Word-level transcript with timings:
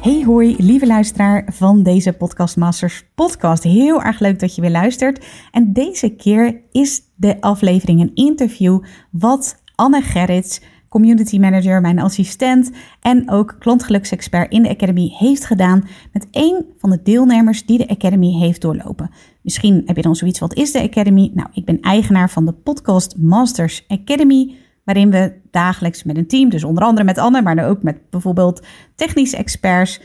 Hey 0.00 0.22
hoi, 0.24 0.56
lieve 0.58 0.86
luisteraar 0.86 1.44
van 1.52 1.82
deze 1.82 2.12
Podcast 2.12 2.56
Masters 2.56 3.04
podcast. 3.14 3.62
Heel 3.62 4.02
erg 4.02 4.20
leuk 4.20 4.38
dat 4.38 4.54
je 4.54 4.60
weer 4.60 4.70
luistert. 4.70 5.26
En 5.50 5.72
deze 5.72 6.08
keer 6.08 6.60
is 6.72 7.02
de 7.14 7.40
aflevering 7.40 8.00
een 8.00 8.14
interview 8.14 8.82
wat 9.10 9.62
Anne 9.74 10.02
Gerrits 10.02 10.60
community 10.88 11.38
manager, 11.38 11.80
mijn 11.80 11.98
assistent 11.98 12.70
en 13.00 13.30
ook 13.30 13.56
klantgeluksexpert 13.58 14.52
in 14.52 14.62
de 14.62 14.68
Academy 14.68 15.14
heeft 15.18 15.44
gedaan 15.44 15.88
met 16.12 16.26
één 16.30 16.64
van 16.78 16.90
de 16.90 17.02
deelnemers 17.02 17.66
die 17.66 17.78
de 17.78 17.88
Academy 17.88 18.32
heeft 18.38 18.60
doorlopen. 18.60 19.10
Misschien 19.42 19.82
heb 19.86 19.96
je 19.96 20.02
dan 20.02 20.16
zoiets, 20.16 20.38
wat 20.38 20.54
is 20.54 20.72
de 20.72 20.82
Academy? 20.82 21.30
Nou, 21.34 21.48
ik 21.52 21.64
ben 21.64 21.80
eigenaar 21.80 22.30
van 22.30 22.46
de 22.46 22.52
Podcast 22.52 23.16
Masters 23.18 23.84
Academy, 23.88 24.54
waarin 24.92 25.10
we 25.10 25.32
dagelijks 25.50 26.02
met 26.02 26.16
een 26.16 26.26
team, 26.26 26.48
dus 26.48 26.64
onder 26.64 26.84
andere 26.84 27.04
met 27.04 27.18
Anne, 27.18 27.42
maar 27.42 27.68
ook 27.68 27.82
met 27.82 28.10
bijvoorbeeld 28.10 28.66
technische 28.94 29.36
experts, 29.36 30.00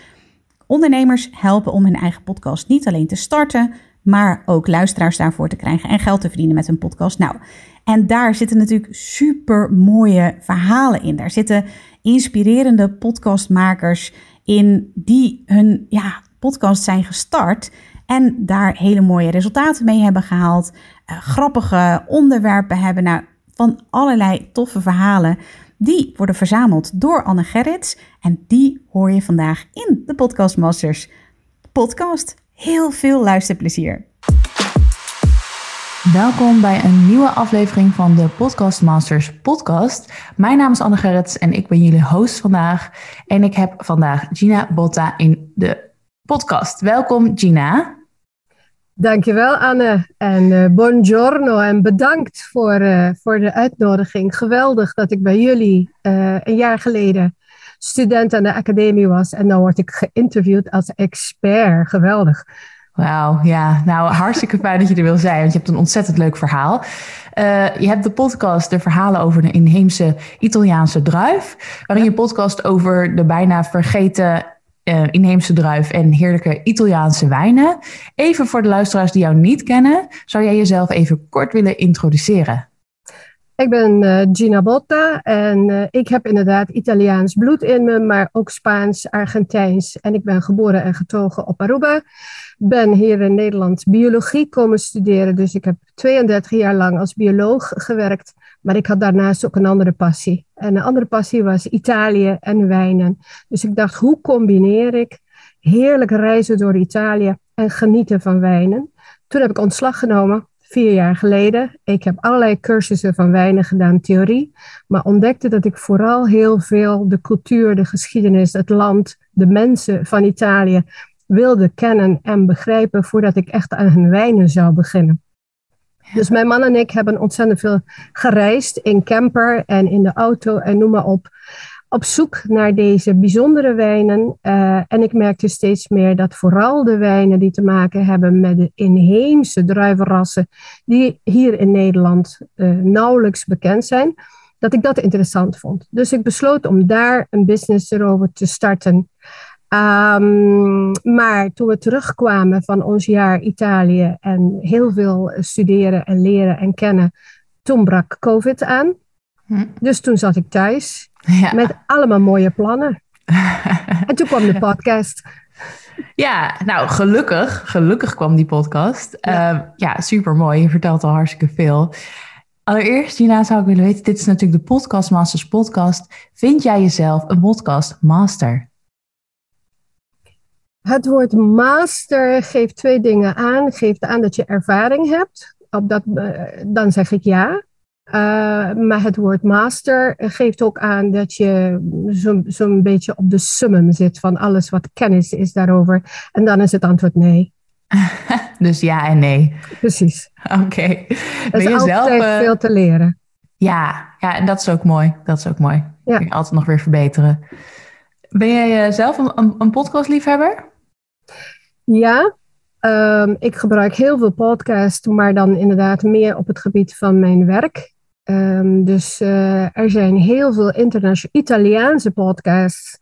ondernemers 0.66 1.30
helpen 1.31 1.72
om 1.72 1.83
hun 1.83 1.95
eigen 1.95 2.23
podcast 2.23 2.67
niet 2.67 2.88
alleen 2.88 3.08
te 3.08 3.16
starten, 3.16 3.73
maar 4.02 4.44
ook 4.45 4.67
luisteraars 4.67 5.17
daarvoor 5.17 5.50
te 5.50 5.55
krijgen 5.55 5.89
en 5.89 6.00
geld 6.00 6.22
te 6.22 6.27
verdienen 6.27 6.55
met 6.55 6.67
hun 6.67 6.77
podcast. 6.77 7.19
Nou, 7.19 7.36
en 7.83 8.08
daar 8.08 8.36
zitten 8.36 8.58
natuurlijk 8.58 8.95
super 8.95 9.73
mooie 9.73 10.36
verhalen 10.39 11.03
in. 11.03 11.16
Daar 11.16 11.31
zitten 11.31 11.66
inspirerende 12.02 12.89
podcastmakers 12.89 14.14
in 14.44 14.92
die 14.95 15.44
hun 15.45 15.86
ja, 15.89 16.22
podcast 16.39 16.83
zijn 16.83 17.03
gestart 17.03 17.72
en 18.05 18.36
daar 18.45 18.75
hele 18.77 19.02
mooie 19.02 19.31
resultaten 19.31 19.86
mee 19.86 19.99
hebben 19.99 20.23
gehaald. 20.23 20.72
Uh, 21.11 21.17
grappige 21.17 22.03
onderwerpen 22.08 22.77
hebben. 22.77 23.03
Nou, 23.03 23.22
van 23.56 23.80
allerlei 23.89 24.50
toffe 24.52 24.81
verhalen. 24.81 25.38
Die 25.78 26.14
worden 26.16 26.36
verzameld 26.36 27.02
door 27.02 27.23
Anne 27.23 27.44
Gerrits. 27.44 27.98
En 28.22 28.44
die 28.48 28.86
hoor 28.92 29.11
je 29.11 29.22
vandaag 29.22 29.66
in 29.73 30.03
de 30.06 30.16
Podcast 30.16 30.58
Masters 30.58 31.09
podcast. 31.72 32.36
Heel 32.53 32.92
veel 32.92 33.23
luisterplezier. 33.23 34.06
Welkom 36.14 36.61
bij 36.61 36.83
een 36.83 37.08
nieuwe 37.08 37.30
aflevering 37.30 37.94
van 37.94 38.16
de 38.16 38.28
Podcast 38.28 38.81
Masters 38.81 39.39
podcast. 39.42 40.14
Mijn 40.36 40.58
naam 40.58 40.72
is 40.72 40.81
Anne 40.81 40.98
Gerrits 40.98 41.38
en 41.38 41.53
ik 41.53 41.67
ben 41.67 41.83
jullie 41.83 42.03
host 42.03 42.39
vandaag. 42.39 42.89
En 43.26 43.44
ik 43.44 43.56
heb 43.56 43.73
vandaag 43.78 44.28
Gina 44.31 44.67
Botta 44.73 45.17
in 45.17 45.52
de 45.56 45.89
podcast. 46.22 46.81
Welkom 46.81 47.38
Gina. 47.38 48.05
Dankjewel 48.98 49.56
Anne 49.56 50.08
en 50.18 50.44
uh, 50.44 50.66
buongiorno 50.72 51.60
en 51.60 51.82
bedankt 51.82 52.48
voor, 52.52 52.82
uh, 52.82 53.10
voor 53.22 53.40
de 53.40 53.54
uitnodiging. 53.54 54.38
Geweldig 54.38 54.94
dat 54.94 55.12
ik 55.12 55.24
bij 55.24 55.40
jullie 55.40 55.90
uh, 56.02 56.36
een 56.40 56.56
jaar 56.56 56.80
geleden 56.80 57.36
student 57.78 58.34
aan 58.34 58.44
de 58.44 58.54
academie 58.54 59.08
was 59.08 59.34
en 59.34 59.48
dan 59.48 59.60
word 59.60 59.78
ik 59.78 59.92
geïnterviewd 59.92 60.72
als 60.72 60.90
expert. 60.90 61.90
Geweldig. 61.90 62.46
Wauw, 62.94 63.40
ja. 63.44 63.82
Nou, 63.86 64.14
hartstikke 64.14 64.58
fijn 64.58 64.80
dat 64.80 64.88
je 64.88 64.95
er 64.95 65.04
wil 65.04 65.17
zijn, 65.17 65.39
want 65.39 65.52
je 65.52 65.58
hebt 65.58 65.70
een 65.70 65.78
ontzettend 65.78 66.17
leuk 66.17 66.38
verhaal. 66.38 66.84
Je 67.80 67.88
hebt 67.88 68.04
de 68.04 68.11
podcast, 68.11 68.70
de 68.70 68.80
verhalen 68.80 69.22
over 69.22 69.42
de 69.42 69.52
inheemse 69.52 70.16
Italiaanse 70.39 71.02
druif, 71.02 71.82
waarin 71.86 72.05
je 72.05 72.14
podcast 72.14 72.64
over 72.64 73.16
de 73.16 73.26
bijna 73.26 73.64
vergeten 73.64 74.45
uh, 74.90 75.04
inheemse 75.12 75.54
druif 75.54 75.92
en 75.92 76.12
heerlijke 76.12 76.62
Italiaanse 76.64 77.28
wijnen. 77.28 77.80
Even 78.16 78.48
voor 78.48 78.62
de 78.62 78.68
luisteraars 78.68 79.12
die 79.12 79.22
jou 79.22 79.36
niet 79.36 79.64
kennen, 79.64 80.08
zou 80.26 80.44
jij 80.44 80.56
jezelf 80.56 80.90
even 80.90 81.30
kort 81.30 81.54
willen 81.54 81.78
introduceren? 81.78 82.70
Ik 83.56 83.70
ben 83.70 84.04
uh, 84.04 84.22
Gina 84.32 84.62
Botta 84.62 85.22
en 85.22 85.70
uh, 85.70 85.84
ik 85.90 86.08
heb 86.08 86.28
inderdaad 86.28 86.70
Italiaans 86.70 87.34
bloed 87.34 87.64
in 87.64 87.84
me, 87.84 88.00
maar 88.00 88.30
ook 88.32 88.50
Spaans, 88.50 89.10
Argentijns. 89.10 90.00
En 90.00 90.14
ik 90.14 90.23
ben 90.23 90.42
geboren 90.42 90.84
en 90.84 90.94
getogen 90.94 91.48
op 91.48 91.62
Aruba. 91.62 92.02
Ben 92.58 92.94
hier 92.94 93.22
in 93.22 93.36
Nederland 93.36 93.84
biologie 93.88 94.50
komen 94.50 94.80
studeren, 94.80 95.36
dus 95.36 95.54
ik 95.56 95.66
heb 95.66 95.76
32 95.94 96.52
jaar 96.52 96.76
lang 96.76 97.00
als 97.00 97.14
bioloog 97.14 97.72
gewerkt. 97.76 98.34
Maar 98.65 98.76
ik 98.76 98.87
had 98.87 98.99
daarnaast 98.99 99.45
ook 99.45 99.55
een 99.55 99.65
andere 99.65 99.92
passie. 99.92 100.45
En 100.53 100.76
een 100.76 100.81
andere 100.81 101.05
passie 101.05 101.43
was 101.43 101.67
Italië 101.67 102.37
en 102.39 102.67
wijnen. 102.67 103.17
Dus 103.48 103.64
ik 103.64 103.76
dacht, 103.76 103.95
hoe 103.95 104.21
combineer 104.21 104.93
ik 104.93 105.20
heerlijk 105.59 106.11
reizen 106.11 106.58
door 106.58 106.75
Italië 106.75 107.36
en 107.54 107.70
genieten 107.70 108.21
van 108.21 108.39
wijnen? 108.39 108.92
Toen 109.27 109.42
heb 109.42 109.49
ik 109.49 109.58
ontslag 109.58 109.99
genomen 109.99 110.48
vier 110.59 110.93
jaar 110.93 111.15
geleden. 111.15 111.80
Ik 111.83 112.04
heb 112.04 112.15
allerlei 112.20 112.59
cursussen 112.59 113.14
van 113.14 113.31
wijnen 113.31 113.64
gedaan, 113.64 113.99
theorie, 113.99 114.54
maar 114.87 115.04
ontdekte 115.04 115.49
dat 115.49 115.65
ik 115.65 115.77
vooral 115.77 116.27
heel 116.27 116.59
veel 116.59 117.08
de 117.08 117.21
cultuur, 117.21 117.75
de 117.75 117.86
geschiedenis, 117.86 118.54
het 118.54 118.70
land, 118.70 119.17
de 119.31 119.45
mensen 119.45 120.05
van 120.05 120.23
Italië 120.23 120.83
wilde 121.25 121.71
kennen 121.75 122.20
en 122.21 122.45
begrijpen 122.45 123.04
voordat 123.04 123.36
ik 123.36 123.48
echt 123.48 123.73
aan 123.73 123.87
hun 123.87 124.09
wijnen 124.09 124.49
zou 124.49 124.73
beginnen. 124.73 125.24
Dus 126.15 126.30
mijn 126.30 126.48
man 126.48 126.64
en 126.64 126.76
ik 126.76 126.92
hebben 126.92 127.20
ontzettend 127.20 127.59
veel 127.59 127.80
gereisd 128.12 128.77
in 128.77 129.03
camper 129.03 129.63
en 129.65 129.88
in 129.88 130.03
de 130.03 130.13
auto 130.13 130.57
en 130.57 130.77
noem 130.77 130.89
maar 130.89 131.06
op 131.06 131.30
op 131.89 132.03
zoek 132.03 132.42
naar 132.48 132.75
deze 132.75 133.15
bijzondere 133.15 133.74
wijnen. 133.74 134.38
Uh, 134.42 134.81
en 134.88 135.04
ik 135.04 135.13
merkte 135.13 135.48
steeds 135.48 135.88
meer 135.88 136.15
dat 136.15 136.36
vooral 136.36 136.83
de 136.83 136.98
wijnen 136.98 137.39
die 137.39 137.51
te 137.51 137.62
maken 137.62 138.06
hebben 138.06 138.39
met 138.39 138.57
de 138.57 138.71
inheemse 138.75 139.65
druivenrassen, 139.65 140.48
die 140.86 141.19
hier 141.24 141.59
in 141.59 141.71
Nederland 141.71 142.39
uh, 142.56 142.69
nauwelijks 142.69 143.45
bekend 143.45 143.86
zijn, 143.86 144.13
dat 144.59 144.74
ik 144.74 144.81
dat 144.81 145.00
interessant 145.00 145.57
vond. 145.57 145.88
Dus 145.89 146.13
ik 146.13 146.24
besloot 146.24 146.65
om 146.65 146.88
daar 146.88 147.27
een 147.30 147.45
business 147.45 147.92
erover 147.92 148.30
te 148.33 148.45
starten. 148.45 149.09
Um, 149.75 150.91
maar 151.15 151.53
toen 151.53 151.68
we 151.68 151.77
terugkwamen 151.77 152.63
van 152.63 152.83
ons 152.83 153.06
jaar 153.06 153.39
Italië 153.39 154.18
en 154.19 154.57
heel 154.62 154.91
veel 154.91 155.33
studeren 155.39 156.03
en 156.03 156.21
leren 156.21 156.57
en 156.57 156.74
kennen, 156.74 157.12
toen 157.62 157.83
brak 157.83 158.18
COVID 158.19 158.63
aan. 158.63 158.94
Hm. 159.45 159.65
Dus 159.80 160.00
toen 160.00 160.18
zat 160.18 160.36
ik 160.36 160.50
thuis 160.50 161.09
ja. 161.25 161.53
Met 161.53 161.75
allemaal 161.86 162.19
mooie 162.19 162.50
plannen. 162.50 163.01
en 164.07 164.15
toen 164.15 164.27
kwam 164.27 164.45
de 164.45 164.59
podcast. 164.59 165.24
Ja, 166.15 166.56
nou 166.65 166.88
gelukkig, 166.88 167.62
gelukkig 167.65 168.15
kwam 168.15 168.36
die 168.36 168.45
podcast. 168.45 169.18
Ja, 169.21 169.53
uh, 169.53 169.59
ja 169.75 170.01
super 170.01 170.36
mooi. 170.36 170.62
Je 170.62 170.69
vertelt 170.69 171.03
al 171.03 171.12
hartstikke 171.12 171.53
veel. 171.56 171.94
Allereerst, 172.63 173.15
Gina, 173.15 173.44
zou 173.44 173.59
ik 173.59 173.65
willen 173.65 173.83
weten, 173.83 174.03
dit 174.03 174.18
is 174.18 174.25
natuurlijk 174.25 174.59
de 174.59 174.74
Podcast 174.74 175.12
Masters 175.12 175.47
podcast. 175.47 176.30
Vind 176.33 176.63
jij 176.63 176.81
jezelf 176.81 177.24
een 177.27 177.39
podcast 177.39 177.97
master? 178.01 178.69
Het 180.88 181.06
woord 181.06 181.34
master 181.34 182.44
geeft 182.44 182.75
twee 182.75 183.00
dingen 183.00 183.36
aan. 183.36 183.72
Geeft 183.72 184.01
aan 184.01 184.22
dat 184.22 184.36
je 184.36 184.46
ervaring 184.46 185.10
hebt. 185.10 185.56
Op 185.69 185.90
dat, 185.90 186.01
uh, 186.13 186.30
dan 186.68 186.92
zeg 186.92 187.12
ik 187.12 187.24
ja. 187.24 187.63
Uh, 188.06 188.13
maar 188.74 189.01
het 189.01 189.16
woord 189.16 189.44
master 189.44 190.13
geeft 190.18 190.62
ook 190.62 190.78
aan 190.78 191.12
dat 191.12 191.34
je 191.34 191.80
zo'n 192.08 192.44
zo 192.48 192.82
beetje 192.82 193.16
op 193.16 193.30
de 193.30 193.38
summum 193.38 193.92
zit 193.92 194.20
van 194.20 194.38
alles 194.38 194.70
wat 194.70 194.90
kennis 194.94 195.32
is 195.32 195.54
daarover. 195.54 196.02
En 196.32 196.46
dan 196.46 196.62
is 196.62 196.72
het 196.72 196.84
antwoord 196.84 197.16
nee. 197.16 197.54
dus 198.60 198.80
ja 198.80 199.08
en 199.08 199.20
nee. 199.20 199.56
Precies. 199.80 200.30
Oké. 200.54 200.64
Okay. 200.64 201.08
Er 201.52 201.62
is 201.62 201.90
altijd 201.90 202.22
uh... 202.22 202.38
veel 202.38 202.58
te 202.58 202.72
leren. 202.72 203.20
Ja, 203.58 204.10
ja, 204.20 204.36
en 204.36 204.46
dat 204.46 204.60
is 204.60 204.70
ook 204.70 204.84
mooi. 204.84 205.16
Dat 205.24 205.38
is 205.38 205.48
ook 205.48 205.60
mooi. 205.60 205.84
Ja. 206.04 206.18
Kun 206.18 206.26
je 206.26 206.31
altijd 206.31 206.54
nog 206.54 206.66
weer 206.66 206.80
verbeteren. 206.80 207.48
Ben 208.30 208.48
jij 208.48 208.92
zelf 208.92 209.18
een, 209.18 209.31
een, 209.36 209.56
een 209.58 209.72
podcastliefhebber? 209.72 210.74
Ja, 211.86 212.36
um, 212.80 213.36
ik 213.40 213.56
gebruik 213.56 213.96
heel 213.96 214.18
veel 214.18 214.32
podcasts, 214.32 215.08
maar 215.08 215.34
dan 215.34 215.56
inderdaad 215.56 216.04
meer 216.04 216.38
op 216.38 216.48
het 216.48 216.60
gebied 216.60 216.98
van 216.98 217.20
mijn 217.20 217.46
werk. 217.46 217.94
Um, 218.24 218.84
dus 218.84 219.22
uh, 219.22 219.78
er 219.78 219.90
zijn 219.90 220.16
heel 220.16 220.54
veel 220.54 220.72
internationale 220.72 221.40
Italiaanse 221.42 222.12
podcasts. 222.12 222.98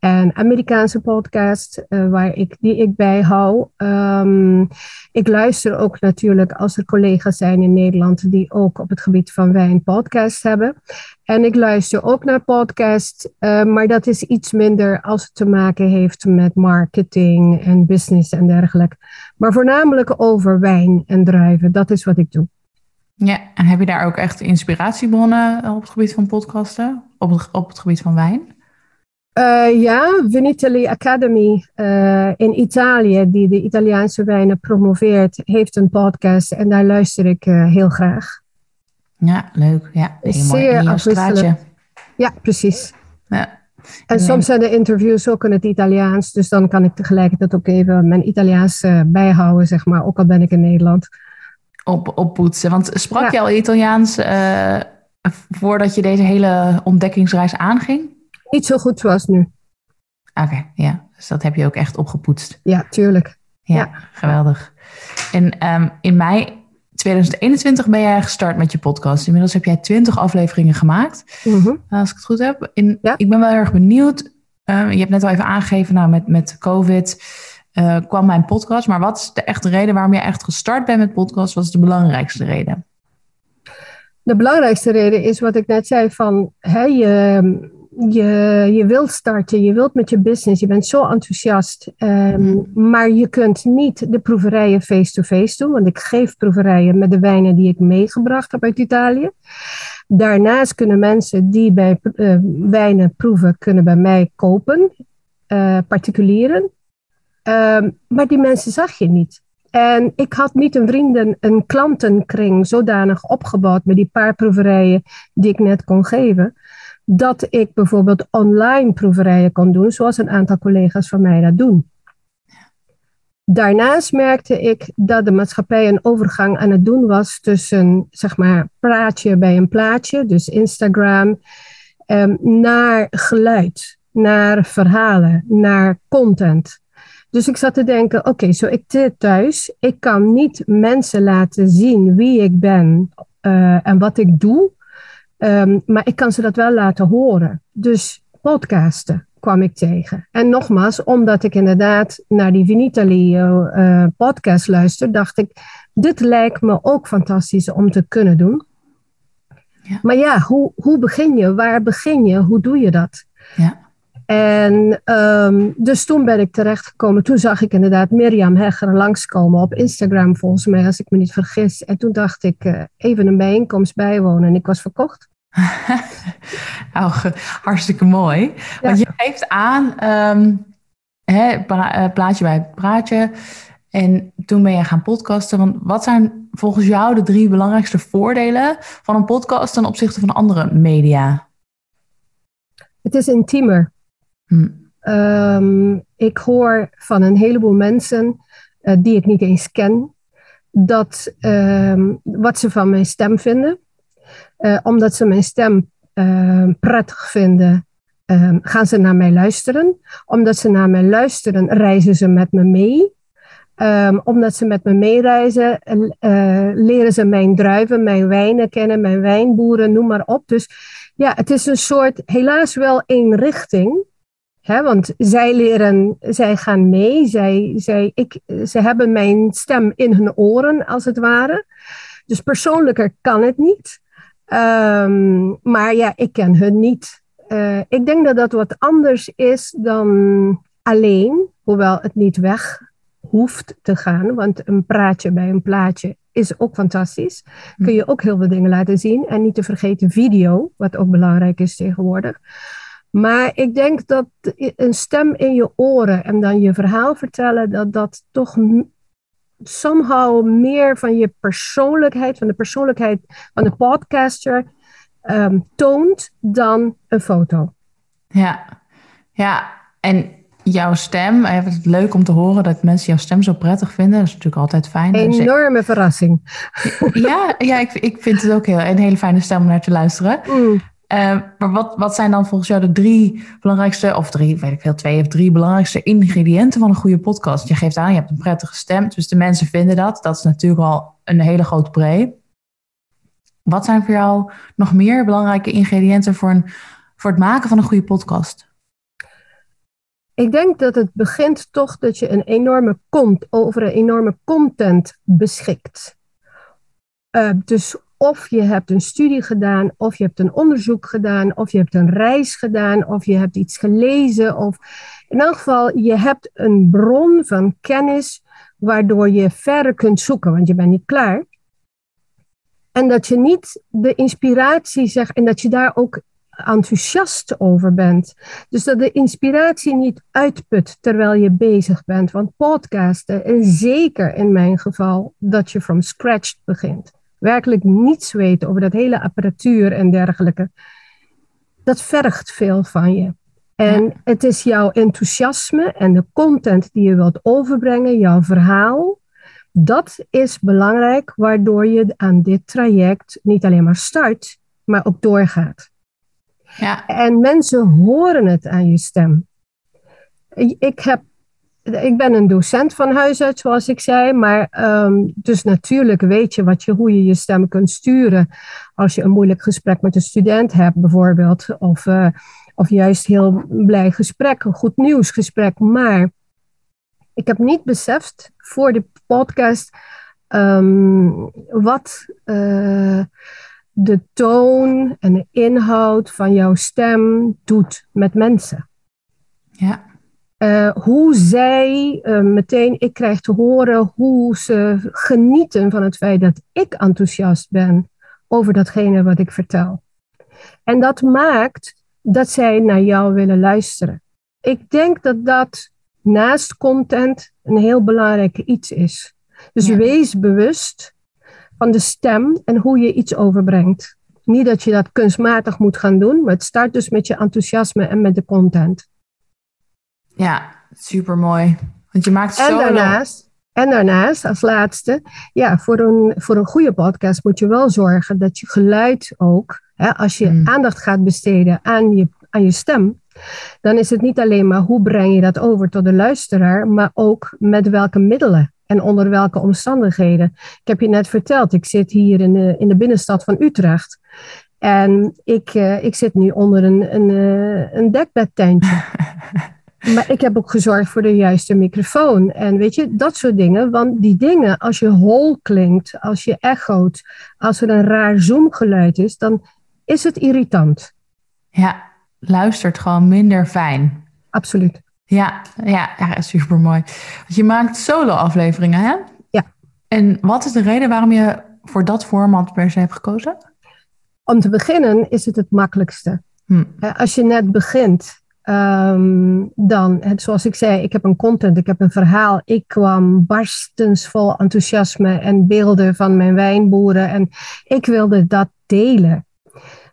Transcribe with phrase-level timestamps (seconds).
[0.00, 3.68] En Amerikaanse podcast uh, waar ik, die ik bijhoud.
[3.76, 4.68] Um,
[5.12, 9.32] ik luister ook natuurlijk als er collega's zijn in Nederland die ook op het gebied
[9.32, 10.76] van wijn podcast hebben.
[11.24, 15.46] En ik luister ook naar podcast, uh, maar dat is iets minder als het te
[15.46, 18.96] maken heeft met marketing en business en dergelijke.
[19.36, 22.48] Maar voornamelijk over wijn en druiven, dat is wat ik doe.
[23.14, 27.48] Ja, en heb je daar ook echt inspiratiebronnen op het gebied van podcasten, op het,
[27.52, 28.58] op het gebied van wijn?
[29.38, 36.52] Uh, ja, Vinitali Academy uh, in Italië, die de Italiaanse wijnen promoveert, heeft een podcast
[36.52, 38.40] en daar luister ik uh, heel graag.
[39.16, 39.90] Ja, leuk.
[39.92, 41.66] Ja, Zeer afwisselend.
[42.16, 42.92] Ja, precies.
[43.28, 43.58] Ja.
[44.06, 47.66] En soms zijn de interviews ook in het Italiaans, dus dan kan ik tegelijkertijd ook
[47.66, 51.08] even mijn Italiaans bijhouden, zeg maar, ook al ben ik in Nederland.
[51.84, 52.70] Op, oppoetsen.
[52.70, 53.30] Want sprak ja.
[53.30, 54.18] je al Italiaans
[55.48, 58.18] voordat je deze hele ontdekkingsreis aanging?
[58.50, 59.48] Niet zo goed zoals nu.
[60.34, 61.08] Oké, ja.
[61.16, 62.60] Dus dat heb je ook echt opgepoetst.
[62.62, 63.38] Ja, tuurlijk.
[63.62, 64.72] Ja, geweldig.
[65.32, 66.60] En um, in mei
[66.94, 69.26] 2021 ben jij gestart met je podcast.
[69.26, 71.82] Inmiddels heb jij 20 afleveringen gemaakt, mm -hmm.
[71.88, 72.70] als ik het goed heb.
[72.74, 73.14] In, ja.
[73.16, 74.32] Ik ben wel erg benieuwd.
[74.64, 77.22] Uh, je hebt net al even aangegeven, nou, met, met COVID
[77.72, 78.88] uh, kwam mijn podcast.
[78.88, 81.54] Maar wat is de echte reden waarom jij echt gestart bent met podcast?
[81.54, 82.86] Wat is de belangrijkste reden?
[84.22, 86.52] De belangrijkste reden is wat ik net zei van...
[86.58, 87.42] Hè, je,
[88.08, 91.92] je, je wilt starten, je wilt met je business, je bent zo enthousiast.
[91.98, 97.18] Um, maar je kunt niet de proeverijen face-to-face doen, want ik geef proeverijen met de
[97.18, 99.30] wijnen die ik meegebracht heb uit Italië.
[100.06, 102.36] Daarnaast kunnen mensen die bij uh,
[102.70, 104.92] wijnen proeven, kunnen bij mij kopen,
[105.48, 106.70] uh, particulieren.
[107.42, 109.40] Um, maar die mensen zag je niet.
[109.70, 115.02] En ik had niet een vrienden, een klantenkring zodanig opgebouwd met die paar proeverijen
[115.34, 116.54] die ik net kon geven
[117.04, 121.90] dat ik bijvoorbeeld online proeverijen kon doen, zoals een aantal collega's van mij dat doen.
[123.44, 128.68] Daarnaast merkte ik dat de maatschappij een overgang aan het doen was tussen, zeg maar,
[128.78, 131.40] praatje bij een plaatje, dus Instagram,
[132.06, 136.80] um, naar geluid, naar verhalen, naar content.
[137.30, 141.68] Dus ik zat te denken, oké, zo ik zit thuis, ik kan niet mensen laten
[141.68, 143.10] zien wie ik ben
[143.42, 144.70] uh, en wat ik doe,
[145.42, 147.62] Um, maar ik kan ze dat wel laten horen.
[147.72, 150.28] Dus podcasten kwam ik tegen.
[150.30, 155.52] En nogmaals, omdat ik inderdaad naar die Vinitali uh, podcast luister, dacht ik,
[155.92, 158.62] dit lijkt me ook fantastisch om te kunnen doen.
[159.82, 159.98] Ja.
[160.02, 161.54] Maar ja, hoe, hoe begin je?
[161.54, 162.38] Waar begin je?
[162.38, 163.24] Hoe doe je dat?
[163.56, 163.78] Ja.
[164.26, 167.22] En um, dus toen ben ik terechtgekomen.
[167.22, 171.32] Toen zag ik inderdaad Mirjam Hegger langskomen op Instagram, volgens mij, als ik me niet
[171.32, 171.84] vergis.
[171.84, 175.28] En toen dacht ik, uh, even een bijeenkomst bijwonen en ik was verkocht.
[176.94, 177.12] nou,
[177.62, 178.54] hartstikke mooi.
[178.82, 180.74] Want je geeft aan, um,
[181.24, 181.64] hè,
[182.10, 183.30] plaatje bij praatje.
[183.90, 185.58] En toen ben je gaan podcasten.
[185.58, 190.30] Want wat zijn volgens jou de drie belangrijkste voordelen van een podcast ten opzichte van
[190.30, 191.48] andere media?
[193.02, 193.92] Het is intiemer.
[194.46, 194.68] Hm.
[195.02, 198.40] Um, ik hoor van een heleboel mensen
[198.82, 200.14] uh, die ik niet eens ken,
[200.70, 203.78] dat um, wat ze van mijn stem vinden.
[204.60, 207.86] Uh, omdat ze mijn stem uh, prettig vinden,
[208.26, 210.00] uh, gaan ze naar mij luisteren.
[210.26, 213.12] Omdat ze naar mij luisteren, reizen ze met me mee.
[213.76, 215.78] Um, omdat ze met me meereizen,
[216.74, 220.42] leren ze mijn druiven, mijn wijnen kennen, mijn wijnboeren, noem maar op.
[220.46, 220.68] Dus
[221.14, 224.04] ja, het is een soort, helaas wel één richting.
[224.62, 230.36] Want zij leren, zij gaan mee, zij, zij, ik, ze hebben mijn stem in hun
[230.36, 231.64] oren, als het ware.
[232.26, 234.00] Dus persoonlijker kan het niet.
[234.52, 237.22] Um, maar ja, ik ken hun niet.
[237.48, 242.80] Uh, ik denk dat dat wat anders is dan alleen, hoewel het niet weg
[243.20, 247.44] hoeft te gaan, want een praatje bij een plaatje is ook fantastisch.
[247.76, 247.84] Hm.
[247.84, 251.10] Kun je ook heel veel dingen laten zien en niet te vergeten video, wat ook
[251.10, 252.38] belangrijk is tegenwoordig.
[253.10, 254.26] Maar ik denk dat
[254.76, 258.56] een stem in je oren en dan je verhaal vertellen, dat dat toch
[259.62, 263.20] somehow meer van je persoonlijkheid, van de persoonlijkheid
[263.54, 264.64] van de podcaster
[265.22, 267.72] um, toont dan een foto.
[268.28, 268.64] Ja,
[269.32, 269.78] ja.
[270.00, 270.30] En
[270.62, 274.18] jouw stem, het is leuk om te horen dat mensen jouw stem zo prettig vinden.
[274.18, 275.16] Dat is natuurlijk altijd fijn.
[275.16, 276.40] Een enorme verrassing.
[277.12, 279.90] Ja, ja ik, ik vind het ook heel, een hele fijne stem om naar te
[279.90, 280.40] luisteren.
[280.46, 280.80] Mm.
[281.12, 284.80] Uh, maar wat, wat zijn dan volgens jou de drie belangrijkste, of drie, weet ik
[284.80, 287.68] veel, twee of drie belangrijkste ingrediënten van een goede podcast?
[287.68, 290.22] Je geeft aan, je hebt een prettige stem, dus de mensen vinden dat.
[290.22, 292.32] Dat is natuurlijk al een hele grote pre.
[293.62, 296.64] Wat zijn voor jou nog meer belangrijke ingrediënten voor, een,
[297.16, 298.68] voor het maken van een goede podcast?
[300.34, 305.18] Ik denk dat het begint toch dat je een enorme kont over een enorme content
[305.22, 306.18] beschikt.
[307.36, 311.72] Uh, dus of je hebt een studie gedaan, of je hebt een onderzoek gedaan, of
[311.72, 314.56] je hebt een reis gedaan, of je hebt iets gelezen.
[314.56, 314.76] Of
[315.28, 318.42] in elk geval, je hebt een bron van kennis
[318.76, 321.44] waardoor je verder kunt zoeken, want je bent niet klaar.
[322.92, 328.34] En dat je niet de inspiratie zegt en dat je daar ook enthousiast over bent.
[328.68, 332.30] Dus dat de inspiratie niet uitput terwijl je bezig bent.
[332.30, 337.18] Want podcasten, en zeker in mijn geval, dat je from scratch begint.
[337.40, 340.70] Werkelijk niets weten over dat hele apparatuur en dergelijke.
[341.84, 343.34] Dat vergt veel van je.
[343.74, 349.18] En het is jouw enthousiasme en de content die je wilt overbrengen, jouw verhaal.
[349.72, 355.90] Dat is belangrijk, waardoor je aan dit traject niet alleen maar start, maar ook doorgaat.
[356.76, 357.06] Ja.
[357.06, 359.46] En mensen horen het aan je stem.
[360.78, 361.22] Ik, heb,
[361.82, 364.32] ik ben een docent van huis uit, zoals ik zei.
[364.32, 364.68] Maar
[365.04, 368.48] um, dus natuurlijk weet je, wat je hoe je je stem kunt sturen.
[368.94, 371.66] Als je een moeilijk gesprek met een student hebt, bijvoorbeeld.
[371.78, 372.26] Of, uh,
[372.74, 375.78] of juist heel blij gesprek, een goed nieuwsgesprek.
[375.78, 376.30] Maar
[377.34, 379.90] ik heb niet beseft voor de podcast
[380.48, 382.26] um, wat.
[382.44, 383.22] Uh,
[383.92, 388.88] de toon en de inhoud van jouw stem doet met mensen.
[389.70, 390.09] Ja.
[390.62, 396.40] Uh, hoe zij uh, meteen, ik krijg te horen hoe ze genieten van het feit
[396.40, 398.10] dat ik enthousiast ben
[398.48, 400.02] over datgene wat ik vertel.
[400.84, 404.22] En dat maakt dat zij naar jou willen luisteren.
[404.60, 405.90] Ik denk dat dat
[406.22, 409.34] naast content een heel belangrijk iets is.
[409.72, 411.14] Dus wees bewust
[411.78, 414.16] van de stem en hoe je iets overbrengt.
[414.44, 418.06] Niet dat je dat kunstmatig moet gaan doen, maar het start dus met je enthousiasme
[418.06, 419.08] en met de content.
[420.34, 421.76] Ja, super mooi.
[422.10, 422.68] Want je maakt zo.
[422.68, 425.22] En daarnaast, en daarnaast, als laatste,
[425.52, 429.80] ja, voor een, voor een goede podcast moet je wel zorgen dat je geluid ook,
[429.94, 430.68] hè, als je mm.
[430.68, 433.20] aandacht gaat besteden aan je, aan je stem,
[433.80, 437.10] dan is het niet alleen maar hoe breng je dat over tot de luisteraar, maar
[437.14, 440.52] ook met welke middelen en onder welke omstandigheden.
[440.54, 444.18] Ik heb je net verteld, ik zit hier in de, in de binnenstad van Utrecht.
[444.78, 449.02] En ik, uh, ik zit nu onder een, een, uh, een dekbedtentje.
[450.14, 452.50] maar ik heb ook gezorgd voor de juiste microfoon.
[452.50, 453.90] En weet je, dat soort dingen.
[453.90, 457.22] Want die dingen, als je hol klinkt, als je echoot,
[457.58, 459.62] als er een raar zoomgeluid is, dan
[460.04, 461.12] is het irritant.
[461.70, 462.02] Ja,
[462.38, 464.24] luistert gewoon minder fijn.
[464.50, 465.00] Absoluut.
[465.24, 467.02] Ja, ja, ja super mooi.
[467.46, 469.16] je maakt solo-afleveringen, hè?
[469.50, 469.62] Ja.
[470.08, 473.56] En wat is de reden waarom je voor dat format per se hebt gekozen?
[474.44, 476.42] Om te beginnen is het het makkelijkste.
[476.66, 476.84] Hm.
[477.16, 482.00] Als je net begint, um, dan, zoals ik zei, ik heb een content, ik heb
[482.00, 482.62] een verhaal.
[482.64, 487.48] Ik kwam barstens vol enthousiasme en beelden van mijn wijnboeren en
[487.84, 489.46] ik wilde dat delen.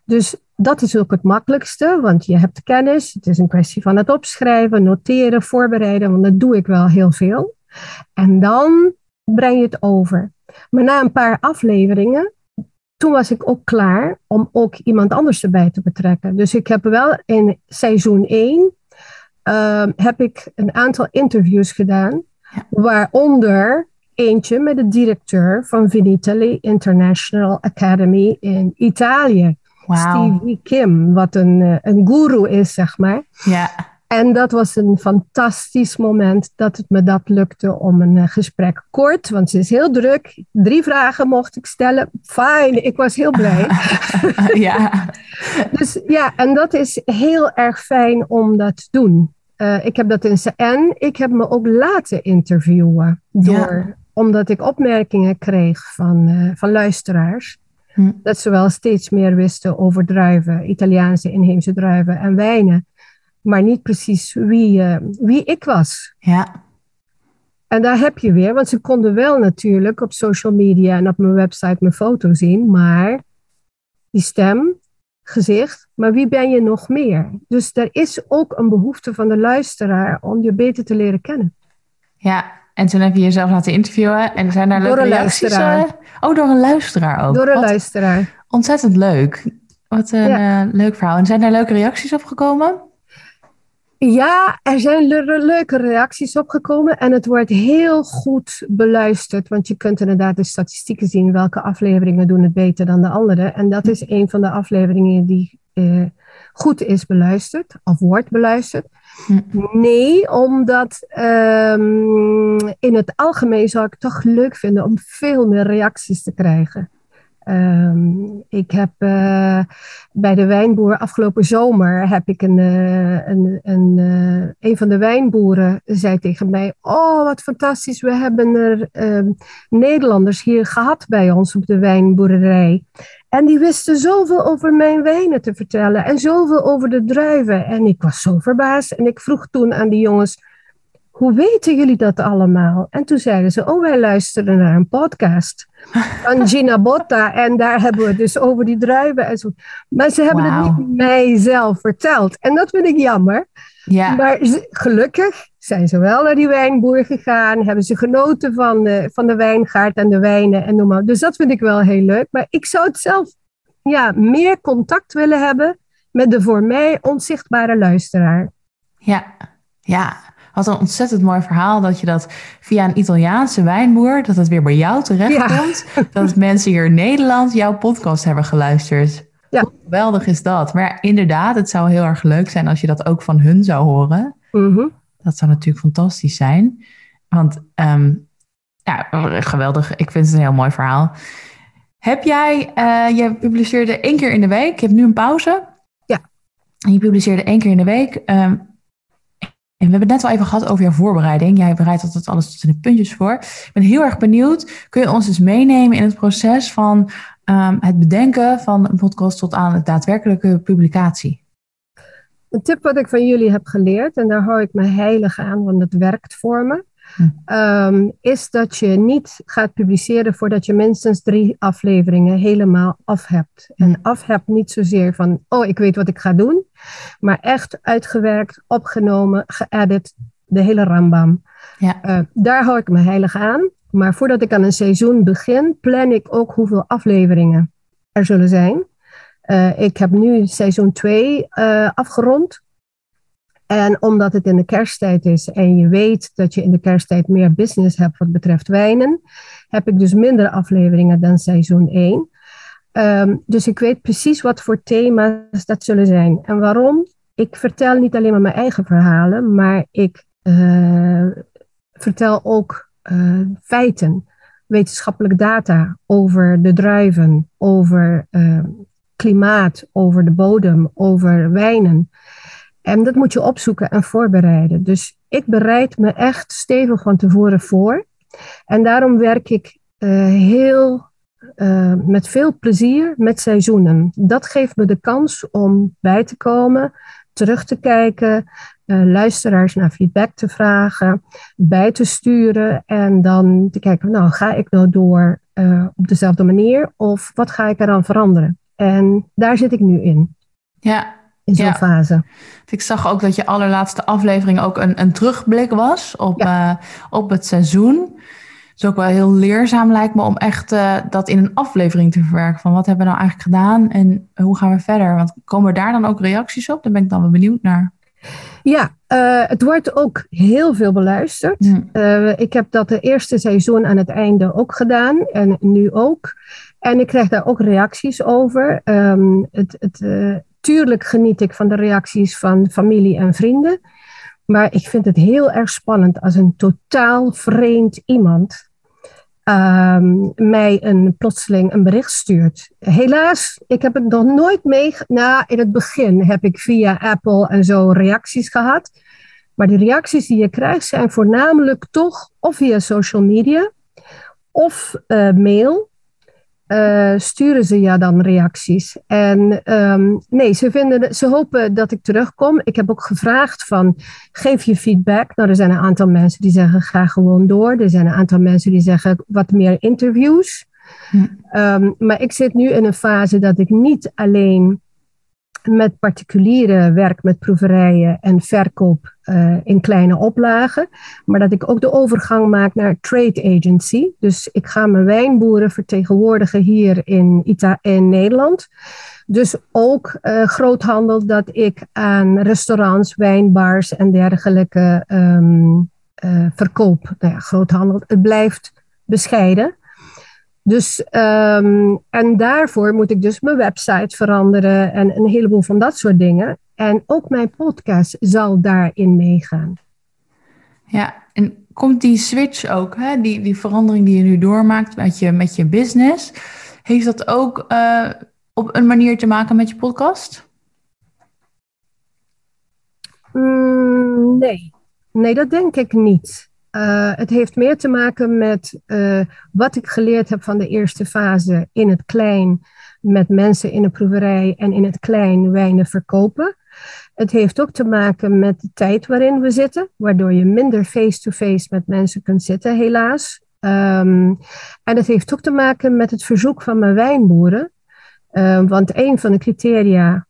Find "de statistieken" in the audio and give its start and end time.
100.36-101.06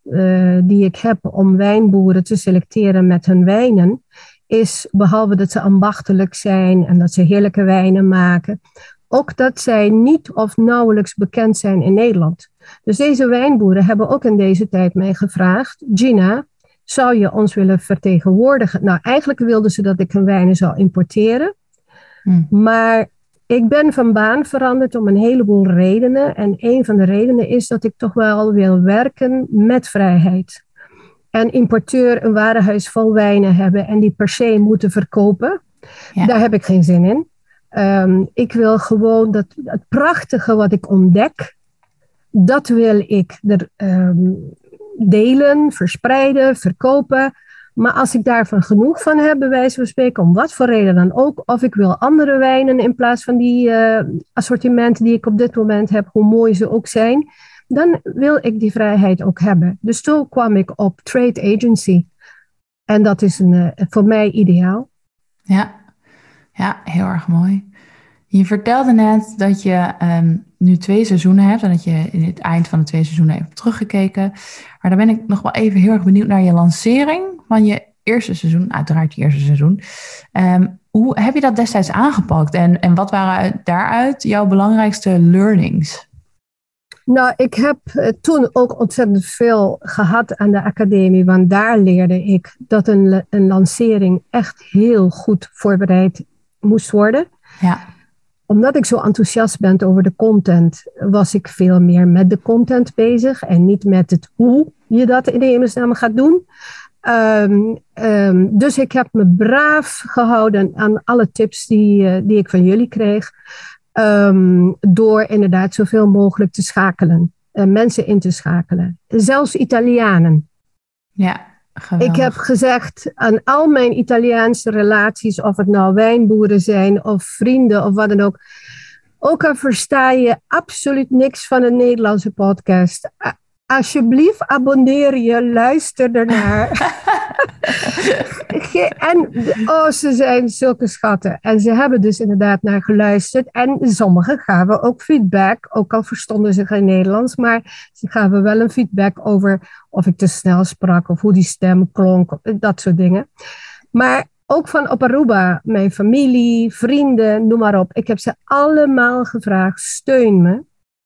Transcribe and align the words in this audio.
die 0.64 0.84
ik 0.84 0.96
heb 0.96 1.18
om 1.20 1.56
wijnboeren 1.56 2.24
te 2.24 2.36
selecteren 2.36 3.06
met 3.06 3.26
hun 3.26 3.44
wijnen, 3.44 4.02
is 4.48 4.88
behalve 4.90 5.36
dat 5.36 5.50
ze 5.50 5.60
ambachtelijk 5.60 6.34
zijn 6.34 6.86
en 6.86 6.98
dat 6.98 7.12
ze 7.12 7.22
heerlijke 7.22 7.62
wijnen 7.62 8.08
maken, 8.08 8.60
ook 9.08 9.36
dat 9.36 9.60
zij 9.60 9.88
niet 9.88 10.32
of 10.32 10.56
nauwelijks 10.56 11.14
bekend 11.14 11.56
zijn 11.56 11.82
in 11.82 11.94
Nederland. 11.94 12.48
Dus 12.84 12.96
deze 12.96 13.28
wijnboeren 13.28 13.84
hebben 13.84 14.08
ook 14.08 14.24
in 14.24 14.36
deze 14.36 14.68
tijd 14.68 14.94
mij 14.94 15.14
gevraagd: 15.14 15.84
Gina, 15.94 16.46
zou 16.84 17.18
je 17.18 17.32
ons 17.32 17.54
willen 17.54 17.80
vertegenwoordigen? 17.80 18.84
Nou, 18.84 18.98
eigenlijk 19.02 19.38
wilden 19.38 19.70
ze 19.70 19.82
dat 19.82 20.00
ik 20.00 20.12
hun 20.12 20.24
wijnen 20.24 20.54
zou 20.54 20.76
importeren. 20.76 21.54
Hmm. 22.22 22.46
Maar 22.50 23.08
ik 23.46 23.68
ben 23.68 23.92
van 23.92 24.12
baan 24.12 24.44
veranderd 24.44 24.94
om 24.94 25.08
een 25.08 25.16
heleboel 25.16 25.66
redenen. 25.66 26.34
En 26.34 26.54
een 26.56 26.84
van 26.84 26.96
de 26.96 27.04
redenen 27.04 27.48
is 27.48 27.66
dat 27.66 27.84
ik 27.84 27.92
toch 27.96 28.14
wel 28.14 28.52
wil 28.52 28.80
werken 28.80 29.46
met 29.50 29.88
vrijheid. 29.88 30.64
En 31.30 31.52
importeur 31.52 32.24
een 32.24 32.32
warenhuis 32.32 32.88
vol 32.88 33.12
wijnen 33.12 33.54
hebben 33.54 33.86
en 33.86 34.00
die 34.00 34.10
per 34.10 34.28
se 34.28 34.58
moeten 34.58 34.90
verkopen, 34.90 35.60
ja. 36.12 36.26
daar 36.26 36.40
heb 36.40 36.54
ik 36.54 36.64
geen 36.64 36.84
zin 36.84 37.04
in. 37.04 37.26
Um, 37.70 38.28
ik 38.34 38.52
wil 38.52 38.78
gewoon 38.78 39.30
dat 39.30 39.46
het 39.64 39.82
prachtige 39.88 40.54
wat 40.54 40.72
ik 40.72 40.90
ontdek, 40.90 41.56
dat 42.30 42.68
wil 42.68 43.04
ik 43.06 43.38
er 43.46 43.68
um, 43.76 44.36
delen, 44.98 45.72
verspreiden, 45.72 46.56
verkopen. 46.56 47.32
Maar 47.74 47.92
als 47.92 48.14
ik 48.14 48.24
daarvan 48.24 48.62
genoeg 48.62 49.02
van 49.02 49.18
heb, 49.18 49.38
bij 49.38 49.48
wijze 49.48 49.76
van 49.76 49.86
spreken, 49.86 50.22
om 50.22 50.34
wat 50.34 50.52
voor 50.52 50.66
reden 50.66 50.94
dan 50.94 51.14
ook, 51.14 51.42
of 51.44 51.62
ik 51.62 51.74
wil 51.74 51.98
andere 51.98 52.38
wijnen 52.38 52.78
in 52.78 52.94
plaats 52.94 53.24
van 53.24 53.36
die 53.36 53.68
uh, 53.68 54.00
assortimenten 54.32 55.04
die 55.04 55.14
ik 55.14 55.26
op 55.26 55.38
dit 55.38 55.56
moment 55.56 55.90
heb, 55.90 56.08
hoe 56.12 56.24
mooi 56.24 56.54
ze 56.54 56.70
ook 56.70 56.86
zijn, 56.86 57.28
dan 57.68 58.00
wil 58.02 58.38
ik 58.40 58.60
die 58.60 58.72
vrijheid 58.72 59.22
ook 59.22 59.40
hebben. 59.40 59.78
Dus 59.80 60.02
toen 60.02 60.28
kwam 60.28 60.56
ik 60.56 60.80
op 60.80 61.00
trade 61.00 61.54
agency. 61.56 62.06
En 62.84 63.02
dat 63.02 63.22
is 63.22 63.38
een, 63.38 63.52
uh, 63.52 63.68
voor 63.74 64.04
mij 64.04 64.30
ideaal. 64.30 64.88
Ja. 65.42 65.74
ja, 66.52 66.80
heel 66.84 67.04
erg 67.04 67.28
mooi. 67.28 67.70
Je 68.26 68.44
vertelde 68.44 68.92
net 68.92 69.34
dat 69.36 69.62
je 69.62 69.94
um, 70.02 70.44
nu 70.58 70.76
twee 70.76 71.04
seizoenen 71.04 71.44
hebt 71.44 71.62
en 71.62 71.70
dat 71.70 71.84
je 71.84 72.08
in 72.12 72.22
het 72.22 72.38
eind 72.38 72.68
van 72.68 72.78
de 72.78 72.84
twee 72.84 73.04
seizoenen 73.04 73.34
hebt 73.34 73.56
teruggekeken. 73.56 74.32
Maar 74.80 74.90
dan 74.90 74.96
ben 74.96 75.08
ik 75.08 75.26
nog 75.26 75.42
wel 75.42 75.52
even 75.52 75.80
heel 75.80 75.92
erg 75.92 76.04
benieuwd 76.04 76.26
naar 76.26 76.42
je 76.42 76.52
lancering 76.52 77.22
van 77.48 77.64
je 77.64 77.86
eerste 78.02 78.34
seizoen, 78.34 78.72
uiteraard 78.72 79.14
je 79.14 79.22
eerste 79.22 79.40
seizoen. 79.40 79.80
Um, 80.32 80.78
hoe 80.90 81.20
heb 81.20 81.34
je 81.34 81.40
dat 81.40 81.56
destijds 81.56 81.90
aangepakt 81.90 82.54
en, 82.54 82.80
en 82.80 82.94
wat 82.94 83.10
waren 83.10 83.60
daaruit 83.64 84.22
jouw 84.22 84.46
belangrijkste 84.46 85.18
learnings? 85.20 86.07
Nou, 87.08 87.32
ik 87.36 87.54
heb 87.54 87.78
eh, 87.84 88.08
toen 88.20 88.48
ook 88.52 88.80
ontzettend 88.80 89.24
veel 89.24 89.76
gehad 89.80 90.36
aan 90.36 90.50
de 90.50 90.62
academie, 90.62 91.24
want 91.24 91.50
daar 91.50 91.78
leerde 91.78 92.24
ik 92.24 92.56
dat 92.58 92.88
een, 92.88 93.26
een 93.30 93.46
lancering 93.46 94.22
echt 94.30 94.62
heel 94.62 95.10
goed 95.10 95.48
voorbereid 95.52 96.24
moest 96.60 96.90
worden. 96.90 97.26
Ja 97.60 97.78
omdat 98.48 98.76
ik 98.76 98.84
zo 98.84 99.00
enthousiast 99.00 99.60
ben 99.60 99.82
over 99.82 100.02
de 100.02 100.12
content, 100.16 100.84
was 100.94 101.34
ik 101.34 101.48
veel 101.48 101.80
meer 101.80 102.08
met 102.08 102.30
de 102.30 102.38
content 102.42 102.94
bezig 102.94 103.42
en 103.42 103.64
niet 103.64 103.84
met 103.84 104.10
het 104.10 104.30
hoe 104.34 104.72
je 104.86 105.06
dat 105.06 105.28
in 105.28 105.40
de 105.40 105.46
hemelsnaam 105.46 105.94
gaat 105.94 106.16
doen. 106.16 106.46
Um, 107.08 107.78
um, 107.94 108.58
dus 108.58 108.78
ik 108.78 108.92
heb 108.92 109.08
me 109.12 109.26
braaf 109.26 110.02
gehouden 110.06 110.72
aan 110.74 111.00
alle 111.04 111.30
tips 111.32 111.66
die, 111.66 112.02
uh, 112.02 112.16
die 112.22 112.38
ik 112.38 112.50
van 112.50 112.64
jullie 112.64 112.88
kreeg. 112.88 113.30
Um, 113.98 114.76
door 114.80 115.22
inderdaad 115.22 115.74
zoveel 115.74 116.06
mogelijk 116.06 116.52
te 116.52 116.62
schakelen, 116.62 117.34
uh, 117.52 117.64
mensen 117.64 118.06
in 118.06 118.18
te 118.18 118.30
schakelen. 118.30 118.98
Zelfs 119.06 119.54
Italianen. 119.54 120.48
Ja. 121.12 121.46
Ik 121.98 122.16
heb 122.16 122.32
gezegd 122.32 123.10
aan 123.14 123.40
al 123.44 123.66
mijn 123.66 123.98
Italiaanse 123.98 124.70
relaties, 124.70 125.40
of 125.40 125.56
het 125.56 125.66
nou 125.66 125.94
wijnboeren 125.94 126.60
zijn 126.60 127.04
of 127.04 127.22
vrienden 127.22 127.84
of 127.84 127.94
wat 127.94 128.08
dan 128.08 128.20
ook. 128.20 128.38
Ook 129.18 129.44
al 129.44 129.54
versta 129.54 130.10
je 130.10 130.36
absoluut 130.46 131.10
niks 131.10 131.46
van 131.46 131.62
een 131.62 131.76
Nederlandse 131.76 132.30
podcast 132.30 133.10
alsjeblieft 133.76 134.46
abonneer 134.46 135.16
je, 135.16 135.44
luister 135.44 136.14
ernaar. 136.14 136.68
en 139.12 139.28
oh, 139.66 139.90
ze 139.90 140.12
zijn 140.12 140.48
zulke 140.48 140.86
schatten. 140.86 141.38
En 141.40 141.60
ze 141.60 141.74
hebben 141.74 142.00
dus 142.00 142.20
inderdaad 142.20 142.62
naar 142.62 142.82
geluisterd. 142.82 143.48
En 143.50 143.78
sommigen 143.80 144.38
gaven 144.38 144.82
ook 144.82 145.02
feedback, 145.02 145.68
ook 145.70 145.92
al 145.92 146.02
verstonden 146.02 146.54
ze 146.54 146.66
geen 146.66 146.84
Nederlands, 146.84 147.36
maar 147.36 147.90
ze 147.92 148.10
gaven 148.10 148.42
wel 148.42 148.60
een 148.60 148.70
feedback 148.70 149.26
over 149.26 149.60
of 149.90 150.06
ik 150.06 150.16
te 150.16 150.26
snel 150.26 150.64
sprak 150.64 151.08
of 151.08 151.20
hoe 151.20 151.32
die 151.32 151.42
stem 151.42 151.92
klonk, 151.92 152.38
dat 152.42 152.80
soort 152.80 152.96
dingen. 152.96 153.30
Maar 153.90 154.26
ook 154.46 154.68
van 154.68 154.90
op 154.90 155.02
Aruba, 155.02 155.60
mijn 155.64 155.90
familie, 155.90 156.74
vrienden, 156.74 157.46
noem 157.46 157.58
maar 157.58 157.78
op. 157.78 157.92
Ik 157.92 158.06
heb 158.06 158.18
ze 158.18 158.34
allemaal 158.44 159.24
gevraagd, 159.24 159.80
steun 159.80 160.42
me. 160.42 160.62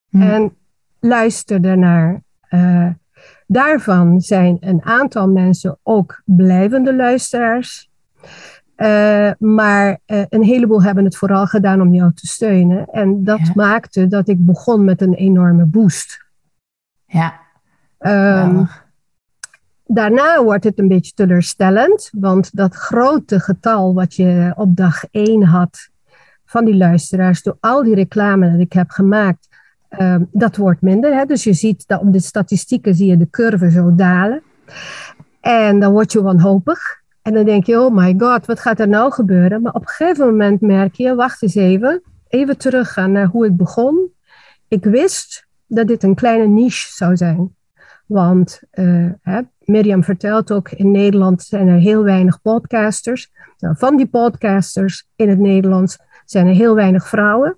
Hmm. 0.09 0.23
En 0.23 0.57
luister 1.01 1.65
ernaar. 1.65 2.23
Uh, 2.55 2.89
daarvan 3.47 4.21
zijn 4.21 4.57
een 4.61 4.83
aantal 4.83 5.29
mensen 5.29 5.79
ook 5.83 6.23
blijvende 6.25 6.97
luisteraars. 6.97 7.91
Uh, 8.77 9.31
maar 9.39 9.99
uh, 10.07 10.23
een 10.29 10.43
heleboel 10.43 10.83
hebben 10.83 11.05
het 11.05 11.17
vooral 11.17 11.47
gedaan 11.47 11.81
om 11.81 11.95
jou 11.95 12.13
te 12.15 12.27
steunen. 12.27 12.87
En 12.87 13.25
dat 13.25 13.39
ja. 13.39 13.53
maakte 13.55 14.07
dat 14.07 14.29
ik 14.29 14.47
begon 14.47 14.85
met 14.85 15.01
een 15.01 15.15
enorme 15.15 15.65
boost. 15.65 16.25
Ja. 17.07 17.41
Um, 17.99 18.69
daarna 19.87 20.43
wordt 20.43 20.65
het 20.65 20.79
een 20.79 20.89
beetje 20.89 21.13
teleurstellend, 21.13 22.11
want 22.13 22.57
dat 22.57 22.75
grote 22.75 23.41
getal 23.41 23.95
wat 23.95 24.15
je 24.15 24.53
op 24.57 24.77
dag 24.77 25.05
één 25.11 25.43
had 25.43 25.91
van 26.45 26.65
die 26.65 26.77
luisteraars, 26.77 27.43
door 27.43 27.57
al 27.61 27.83
die 27.83 27.95
reclame 27.95 28.51
dat 28.51 28.61
ik 28.61 28.73
heb 28.73 28.91
gemaakt, 28.91 29.49
Um, 30.01 30.29
dat 30.33 30.57
wordt 30.57 30.81
minder. 30.81 31.15
Hè? 31.15 31.25
Dus 31.25 31.45
je 31.45 31.53
ziet 31.53 31.87
dat 31.87 32.01
op 32.01 32.13
de 32.13 32.21
statistieken 32.21 32.95
zie 32.95 33.07
je 33.07 33.17
de 33.17 33.31
curve 33.31 33.71
zo 33.71 33.95
dalen. 33.95 34.43
En 35.41 35.81
dan 35.81 35.93
word 35.93 36.13
je 36.13 36.23
wanhopig. 36.23 37.01
En 37.23 37.35
dan 37.35 37.45
denk 37.45 37.67
je, 37.67 37.81
oh 37.81 37.95
my 37.95 38.15
god, 38.19 38.47
wat 38.47 38.61
gaat 38.61 38.81
er 38.81 38.89
nou 38.89 39.13
gebeuren? 39.13 39.63
Maar 39.63 39.73
op 39.73 39.83
een 39.83 39.89
gegeven 39.89 40.27
moment 40.27 40.61
merk 40.61 40.95
je, 40.95 41.15
wacht 41.15 41.43
eens 41.43 41.55
even, 41.55 42.03
even 42.29 42.59
teruggaan 42.59 43.13
naar 43.13 43.27
hoe 43.27 43.47
ik 43.47 43.57
begon. 43.57 44.11
Ik 44.69 44.85
wist 44.85 45.47
dat 45.67 45.87
dit 45.87 46.03
een 46.03 46.15
kleine 46.15 46.47
niche 46.47 46.93
zou 46.93 47.17
zijn. 47.17 47.57
Want 48.07 48.63
uh, 48.73 49.11
hè, 49.23 49.41
Mirjam 49.59 50.05
vertelt 50.05 50.53
ook, 50.53 50.71
in 50.71 50.91
Nederland 50.91 51.43
zijn 51.43 51.69
er 51.69 51.79
heel 51.79 52.03
weinig 52.03 52.43
podcasters. 52.43 53.31
Nou, 53.59 53.75
van 53.79 53.97
die 53.97 54.07
podcasters 54.07 55.09
in 55.17 55.29
het 55.29 55.39
Nederlands 55.39 55.99
zijn 56.25 56.47
er 56.47 56.55
heel 56.55 56.75
weinig 56.75 57.09
vrouwen. 57.09 57.57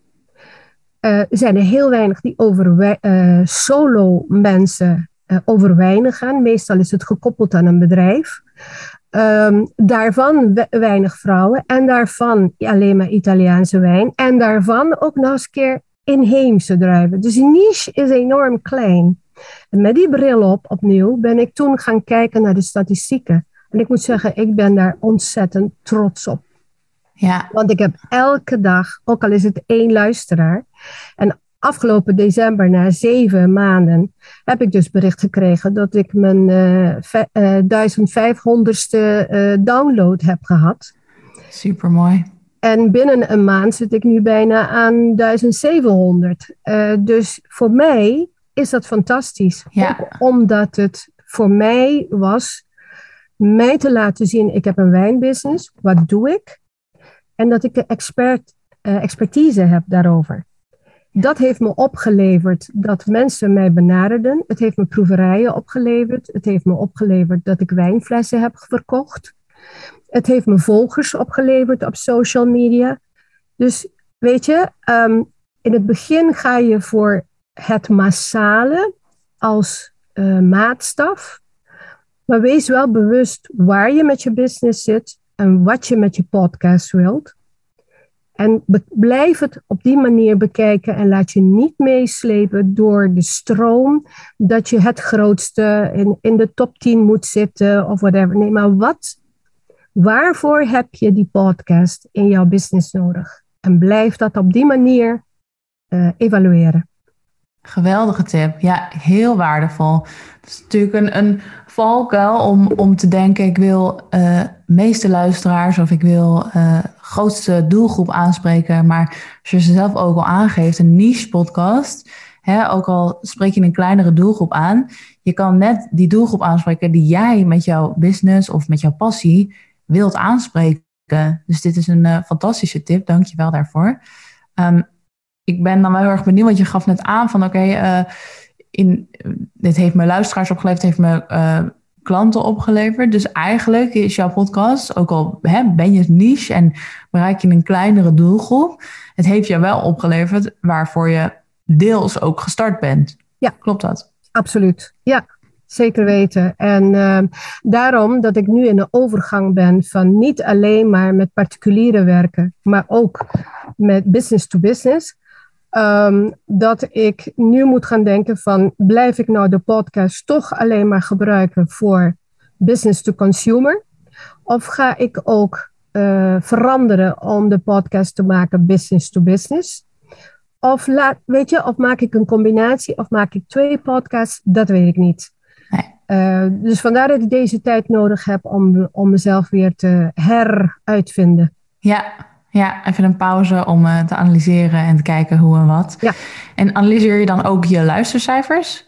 Uh, 1.04 1.22
zijn 1.30 1.56
er 1.56 1.62
heel 1.62 1.90
weinig 1.90 2.20
die 2.20 2.34
over 2.36 2.98
uh, 3.00 3.40
solo 3.44 4.24
mensen 4.28 5.10
uh, 5.26 5.38
over 5.44 6.12
gaan. 6.12 6.42
Meestal 6.42 6.78
is 6.78 6.90
het 6.90 7.04
gekoppeld 7.04 7.54
aan 7.54 7.66
een 7.66 7.78
bedrijf. 7.78 8.42
Um, 9.10 9.72
daarvan 9.76 10.66
weinig 10.70 11.18
vrouwen 11.18 11.62
en 11.66 11.86
daarvan 11.86 12.52
alleen 12.58 12.96
maar 12.96 13.08
Italiaanse 13.08 13.78
wijn. 13.78 14.12
En 14.14 14.38
daarvan 14.38 15.00
ook 15.00 15.14
nog 15.14 15.30
eens 15.30 15.44
een 15.44 15.50
keer 15.50 15.80
inheemse 16.04 16.78
druiven. 16.78 17.20
Dus 17.20 17.34
die 17.34 17.50
niche 17.50 17.90
is 17.92 18.10
enorm 18.10 18.62
klein. 18.62 19.20
En 19.70 19.80
met 19.80 19.94
die 19.94 20.08
bril 20.08 20.52
op, 20.52 20.64
opnieuw, 20.68 21.16
ben 21.16 21.38
ik 21.38 21.54
toen 21.54 21.78
gaan 21.78 22.04
kijken 22.04 22.42
naar 22.42 22.54
de 22.54 22.62
statistieken. 22.62 23.46
En 23.70 23.80
ik 23.80 23.88
moet 23.88 24.02
zeggen, 24.02 24.36
ik 24.36 24.54
ben 24.54 24.74
daar 24.74 24.96
ontzettend 25.00 25.72
trots 25.82 26.26
op. 26.26 26.42
Ja. 27.14 27.48
Want 27.53 27.70
ik 27.70 27.79
heb 27.79 27.94
elke 28.09 28.61
dag, 28.61 28.87
ook 29.05 29.24
al 29.24 29.31
is 29.31 29.42
het 29.42 29.62
één 29.66 29.92
luisteraar, 29.92 30.64
en 31.16 31.38
afgelopen 31.59 32.16
december, 32.16 32.70
na 32.70 32.90
zeven 32.90 33.53
maanden, 33.53 34.12
heb 34.44 34.62
ik 34.62 34.72
dus 34.72 34.90
bericht 34.90 35.20
gekregen 35.20 35.74
dat 35.74 35.94
ik 35.94 36.12
mijn 36.12 36.48
uh, 36.48 36.96
1500ste 36.96 37.00
download 39.61 40.20
heb 40.20 40.38
gehad. 40.42 40.92
Super 41.48 41.90
mooi. 41.90 42.24
En 42.59 42.90
binnen 42.90 43.33
een 43.33 43.44
maand 43.44 43.74
zit 43.74 43.92
ik 43.92 44.05
nu 44.05 44.20
bijna 44.20 44.68
aan 44.68 45.16
1700. 45.16 46.55
dus 46.98 47.40
voor 47.42 47.70
mij 47.70 48.29
is 48.53 48.70
dat 48.70 48.87
fantastisch. 48.87 49.64
Ja. 49.70 50.09
omdat 50.18 50.77
het 50.77 51.12
voor 51.16 51.50
mij 51.50 52.07
was 52.09 52.66
mij 53.37 53.79
te 53.79 53.92
laten 53.92 54.27
zien, 54.27 54.55
ik 54.55 54.64
heb 54.64 54.79
een 54.79 54.90
wijnbusiness, 54.90 55.72
wat 55.81 56.09
doe 56.09 56.31
ik? 56.31 56.62
En 57.35 57.49
dat 57.49 57.64
ik 57.64 57.77
expert, 57.77 58.55
uh, 58.83 59.03
expertise 59.03 59.62
heb 59.62 59.83
daarover. 59.87 60.47
Dat 61.12 61.38
heeft 61.38 61.61
me 61.61 61.75
opgeleverd 61.75 62.70
dat 62.73 63.07
mensen 63.07 63.53
mij 63.53 63.73
benaderden. 63.73 64.44
Het 64.47 64.59
heeft 64.59 64.77
me 64.77 64.85
proeverijen 64.85 65.55
opgeleverd. 65.55 66.29
Het 66.33 66.44
heeft 66.44 66.64
me 66.64 66.73
opgeleverd 66.73 67.44
dat 67.44 67.61
ik 67.61 67.70
wijnflessen 67.70 68.40
heb 68.40 68.53
verkocht. 68.57 69.35
Het 70.09 70.27
heeft 70.27 70.47
me 70.47 70.59
volgers 70.59 71.14
opgeleverd 71.14 71.85
op 71.85 71.97
social 71.97 72.47
media. 72.47 73.01
Dus 73.57 73.88
weet 74.18 74.44
je, 74.44 74.70
ehm, 74.81 75.23
in 75.61 75.73
het 75.73 75.87
begin 75.87 76.35
ga 76.35 76.59
je 76.59 76.81
voor 76.81 77.27
het 77.53 77.88
massale 77.88 78.94
als 79.38 79.92
uh, 80.14 80.38
maatstaf. 80.38 81.40
Maar 82.25 82.40
wees 82.40 82.68
wel 82.68 82.90
bewust 82.90 83.51
waar 83.57 83.92
je 83.92 84.05
met 84.05 84.23
je 84.23 84.33
business 84.33 84.83
zit 84.83 85.18
en 85.35 85.62
wat 85.62 85.87
je 85.87 85.97
met 85.97 86.16
je 86.16 86.23
podcast 86.23 86.90
wilt. 86.90 87.35
En 88.35 88.62
blijf 88.88 89.38
het 89.38 89.62
op 89.66 89.83
die 89.83 89.97
manier 89.97 90.37
bekijken 90.37 90.94
en 90.97 91.09
laat 91.09 91.31
je 91.31 91.40
niet 91.40 91.79
meeslepen 91.79 92.75
door 92.75 93.14
de 93.14 93.23
stroom 93.23 94.07
dat 94.37 94.68
je 94.68 94.81
het 94.81 95.01
grootste 95.01 95.90
in, 95.94 96.18
in 96.20 96.37
de 96.37 96.55
top 96.55 96.79
10 96.79 96.99
moet 96.99 97.27
zitten 97.27 97.88
of 97.88 98.01
whatever. 98.01 98.37
Nee, 98.37 98.51
maar 98.51 98.77
wat, 98.77 99.20
waarvoor 99.92 100.61
heb 100.61 100.94
je 100.94 101.12
die 101.12 101.29
podcast 101.33 102.09
in 102.12 102.29
jouw 102.29 102.44
business 102.44 102.92
nodig? 102.92 103.42
En 103.61 103.79
blijf 103.79 104.16
dat 104.16 104.37
op 104.37 104.53
die 104.53 104.66
manier 104.66 105.25
uh, 105.88 106.09
evalueren. 106.16 106.88
Geweldige 107.62 108.23
tip. 108.23 108.61
Ja, 108.61 108.88
heel 108.99 109.37
waardevol. 109.37 110.01
Het 110.40 110.51
is 110.51 110.61
natuurlijk 110.62 110.94
een, 110.94 111.18
een 111.18 111.40
valkuil 111.66 112.49
om, 112.49 112.66
om 112.66 112.97
te 112.97 113.09
denken: 113.09 113.44
ik 113.44 113.59
wil 113.59 114.01
uh, 114.11 114.40
meeste 114.66 115.09
luisteraars 115.09 115.79
of 115.79 115.90
ik 115.90 116.03
wil 116.03 116.46
uh, 116.57 116.79
grootste 116.96 117.64
doelgroep 117.68 118.11
aanspreken. 118.11 118.87
Maar 118.87 119.09
als 119.42 119.50
je 119.50 119.61
ze 119.61 119.72
zelf 119.72 119.94
ook 119.94 120.16
al 120.16 120.24
aangeeft, 120.24 120.79
een 120.79 120.96
niche 120.96 121.29
podcast, 121.29 122.11
hè, 122.40 122.70
ook 122.70 122.87
al 122.87 123.18
spreek 123.20 123.55
je 123.55 123.62
een 123.62 123.72
kleinere 123.72 124.12
doelgroep 124.12 124.53
aan, 124.53 124.87
je 125.22 125.33
kan 125.33 125.59
net 125.59 125.88
die 125.90 126.09
doelgroep 126.09 126.42
aanspreken 126.42 126.90
die 126.90 127.07
jij 127.07 127.44
met 127.44 127.64
jouw 127.64 127.94
business 127.96 128.50
of 128.50 128.68
met 128.68 128.81
jouw 128.81 128.92
passie 128.92 129.55
wilt 129.85 130.14
aanspreken. 130.14 131.42
Dus 131.46 131.61
dit 131.61 131.77
is 131.77 131.87
een 131.87 132.05
uh, 132.05 132.22
fantastische 132.22 132.83
tip. 132.83 133.07
Dank 133.07 133.24
je 133.24 133.37
wel 133.37 133.50
daarvoor. 133.50 134.03
Um, 134.55 134.88
ik 135.44 135.62
ben 135.62 135.83
dan 135.83 135.92
wel 135.92 136.00
heel 136.00 136.11
erg 136.11 136.24
benieuwd, 136.24 136.46
want 136.46 136.59
je 136.59 136.64
gaf 136.64 136.87
net 136.87 137.03
aan 137.03 137.31
van 137.31 137.44
oké, 137.44 137.64
uh, 137.64 138.00
in 138.70 139.09
dit 139.53 139.77
heeft 139.77 139.94
me 139.94 140.07
luisteraars 140.07 140.50
opgeleverd, 140.50 140.83
heeft 140.83 140.98
me 140.98 141.24
klanten 142.04 142.42
opgeleverd. 142.42 143.12
Dus 143.12 143.32
eigenlijk 143.32 143.94
is 143.94 144.14
jouw 144.14 144.30
podcast, 144.30 144.96
ook 144.96 145.10
al 145.10 145.38
hè, 145.42 145.64
ben 145.64 145.92
je 145.92 146.04
niche 146.08 146.54
en 146.54 146.72
bereik 147.10 147.40
je 147.40 147.48
een 147.48 147.62
kleinere 147.62 148.14
doelgroep, 148.14 148.82
het 149.14 149.26
heeft 149.26 149.46
je 149.46 149.58
wel 149.58 149.80
opgeleverd 149.80 150.54
waarvoor 150.60 151.08
je 151.08 151.32
deels 151.64 152.20
ook 152.20 152.40
gestart 152.40 152.80
bent. 152.80 153.16
Ja. 153.38 153.54
Klopt 153.58 153.80
dat? 153.80 154.12
Absoluut. 154.30 154.94
Ja, 155.02 155.26
Zeker 155.66 156.04
weten. 156.04 156.54
En 156.56 156.92
uh, 156.92 157.18
daarom 157.62 158.20
dat 158.20 158.36
ik 158.36 158.46
nu 158.46 158.66
in 158.66 158.76
de 158.76 158.88
overgang 158.90 159.54
ben 159.54 159.84
van 159.84 160.18
niet 160.18 160.42
alleen 160.42 160.90
maar 160.90 161.14
met 161.14 161.32
particuliere 161.32 162.04
werken, 162.04 162.54
maar 162.62 162.84
ook 162.86 163.26
met 163.76 164.04
business 164.04 164.46
to 164.46 164.58
business. 164.58 165.16
Um, 165.76 166.34
dat 166.44 166.87
ik 166.90 167.32
nu 167.37 167.64
moet 167.64 167.87
gaan 167.87 168.04
denken 168.04 168.37
van 168.37 168.72
blijf 168.76 169.18
ik 169.18 169.28
nou 169.28 169.48
de 169.48 169.58
podcast 169.58 170.26
toch 170.26 170.52
alleen 170.52 170.88
maar 170.88 171.02
gebruiken 171.02 171.68
voor 171.68 172.16
business 172.56 173.02
to 173.02 173.12
consumer? 173.12 173.84
Of 174.42 174.64
ga 174.64 174.96
ik 174.96 175.20
ook 175.24 175.70
uh, 175.92 176.37
veranderen 176.40 177.22
om 177.22 177.48
de 177.48 177.58
podcast 177.58 178.14
te 178.14 178.22
maken 178.22 178.66
business 178.66 179.10
to 179.10 179.20
business? 179.20 179.87
Of, 180.58 180.87
laat, 180.87 181.16
weet 181.24 181.50
je, 181.50 181.64
of 181.64 181.76
maak 181.76 182.00
ik 182.00 182.14
een 182.14 182.26
combinatie 182.26 182.98
of 182.98 183.10
maak 183.10 183.34
ik 183.34 183.42
twee 183.48 183.78
podcasts? 183.78 184.40
Dat 184.44 184.68
weet 184.68 184.88
ik 184.88 184.96
niet. 184.96 185.32
Nee. 185.68 185.94
Uh, 186.06 186.46
dus 186.50 186.80
vandaar 186.80 187.08
dat 187.08 187.22
ik 187.22 187.30
deze 187.30 187.60
tijd 187.60 187.88
nodig 187.88 188.24
heb 188.24 188.44
om, 188.44 188.88
om 188.92 189.10
mezelf 189.10 189.50
weer 189.50 189.74
te 189.74 190.10
heruitvinden. 190.14 191.54
Ja, 191.78 192.04
ja, 192.54 192.86
even 192.86 193.04
een 193.04 193.16
pauze 193.16 193.66
om 193.66 193.84
uh, 193.84 194.00
te 194.00 194.14
analyseren 194.14 194.80
en 194.80 194.96
te 194.96 195.02
kijken 195.02 195.38
hoe 195.38 195.56
en 195.56 195.66
wat. 195.66 195.96
Ja. 196.00 196.12
En 196.54 196.74
analyseer 196.74 197.18
je 197.18 197.26
dan 197.26 197.44
ook 197.44 197.64
je 197.64 197.82
luistercijfers? 197.82 198.86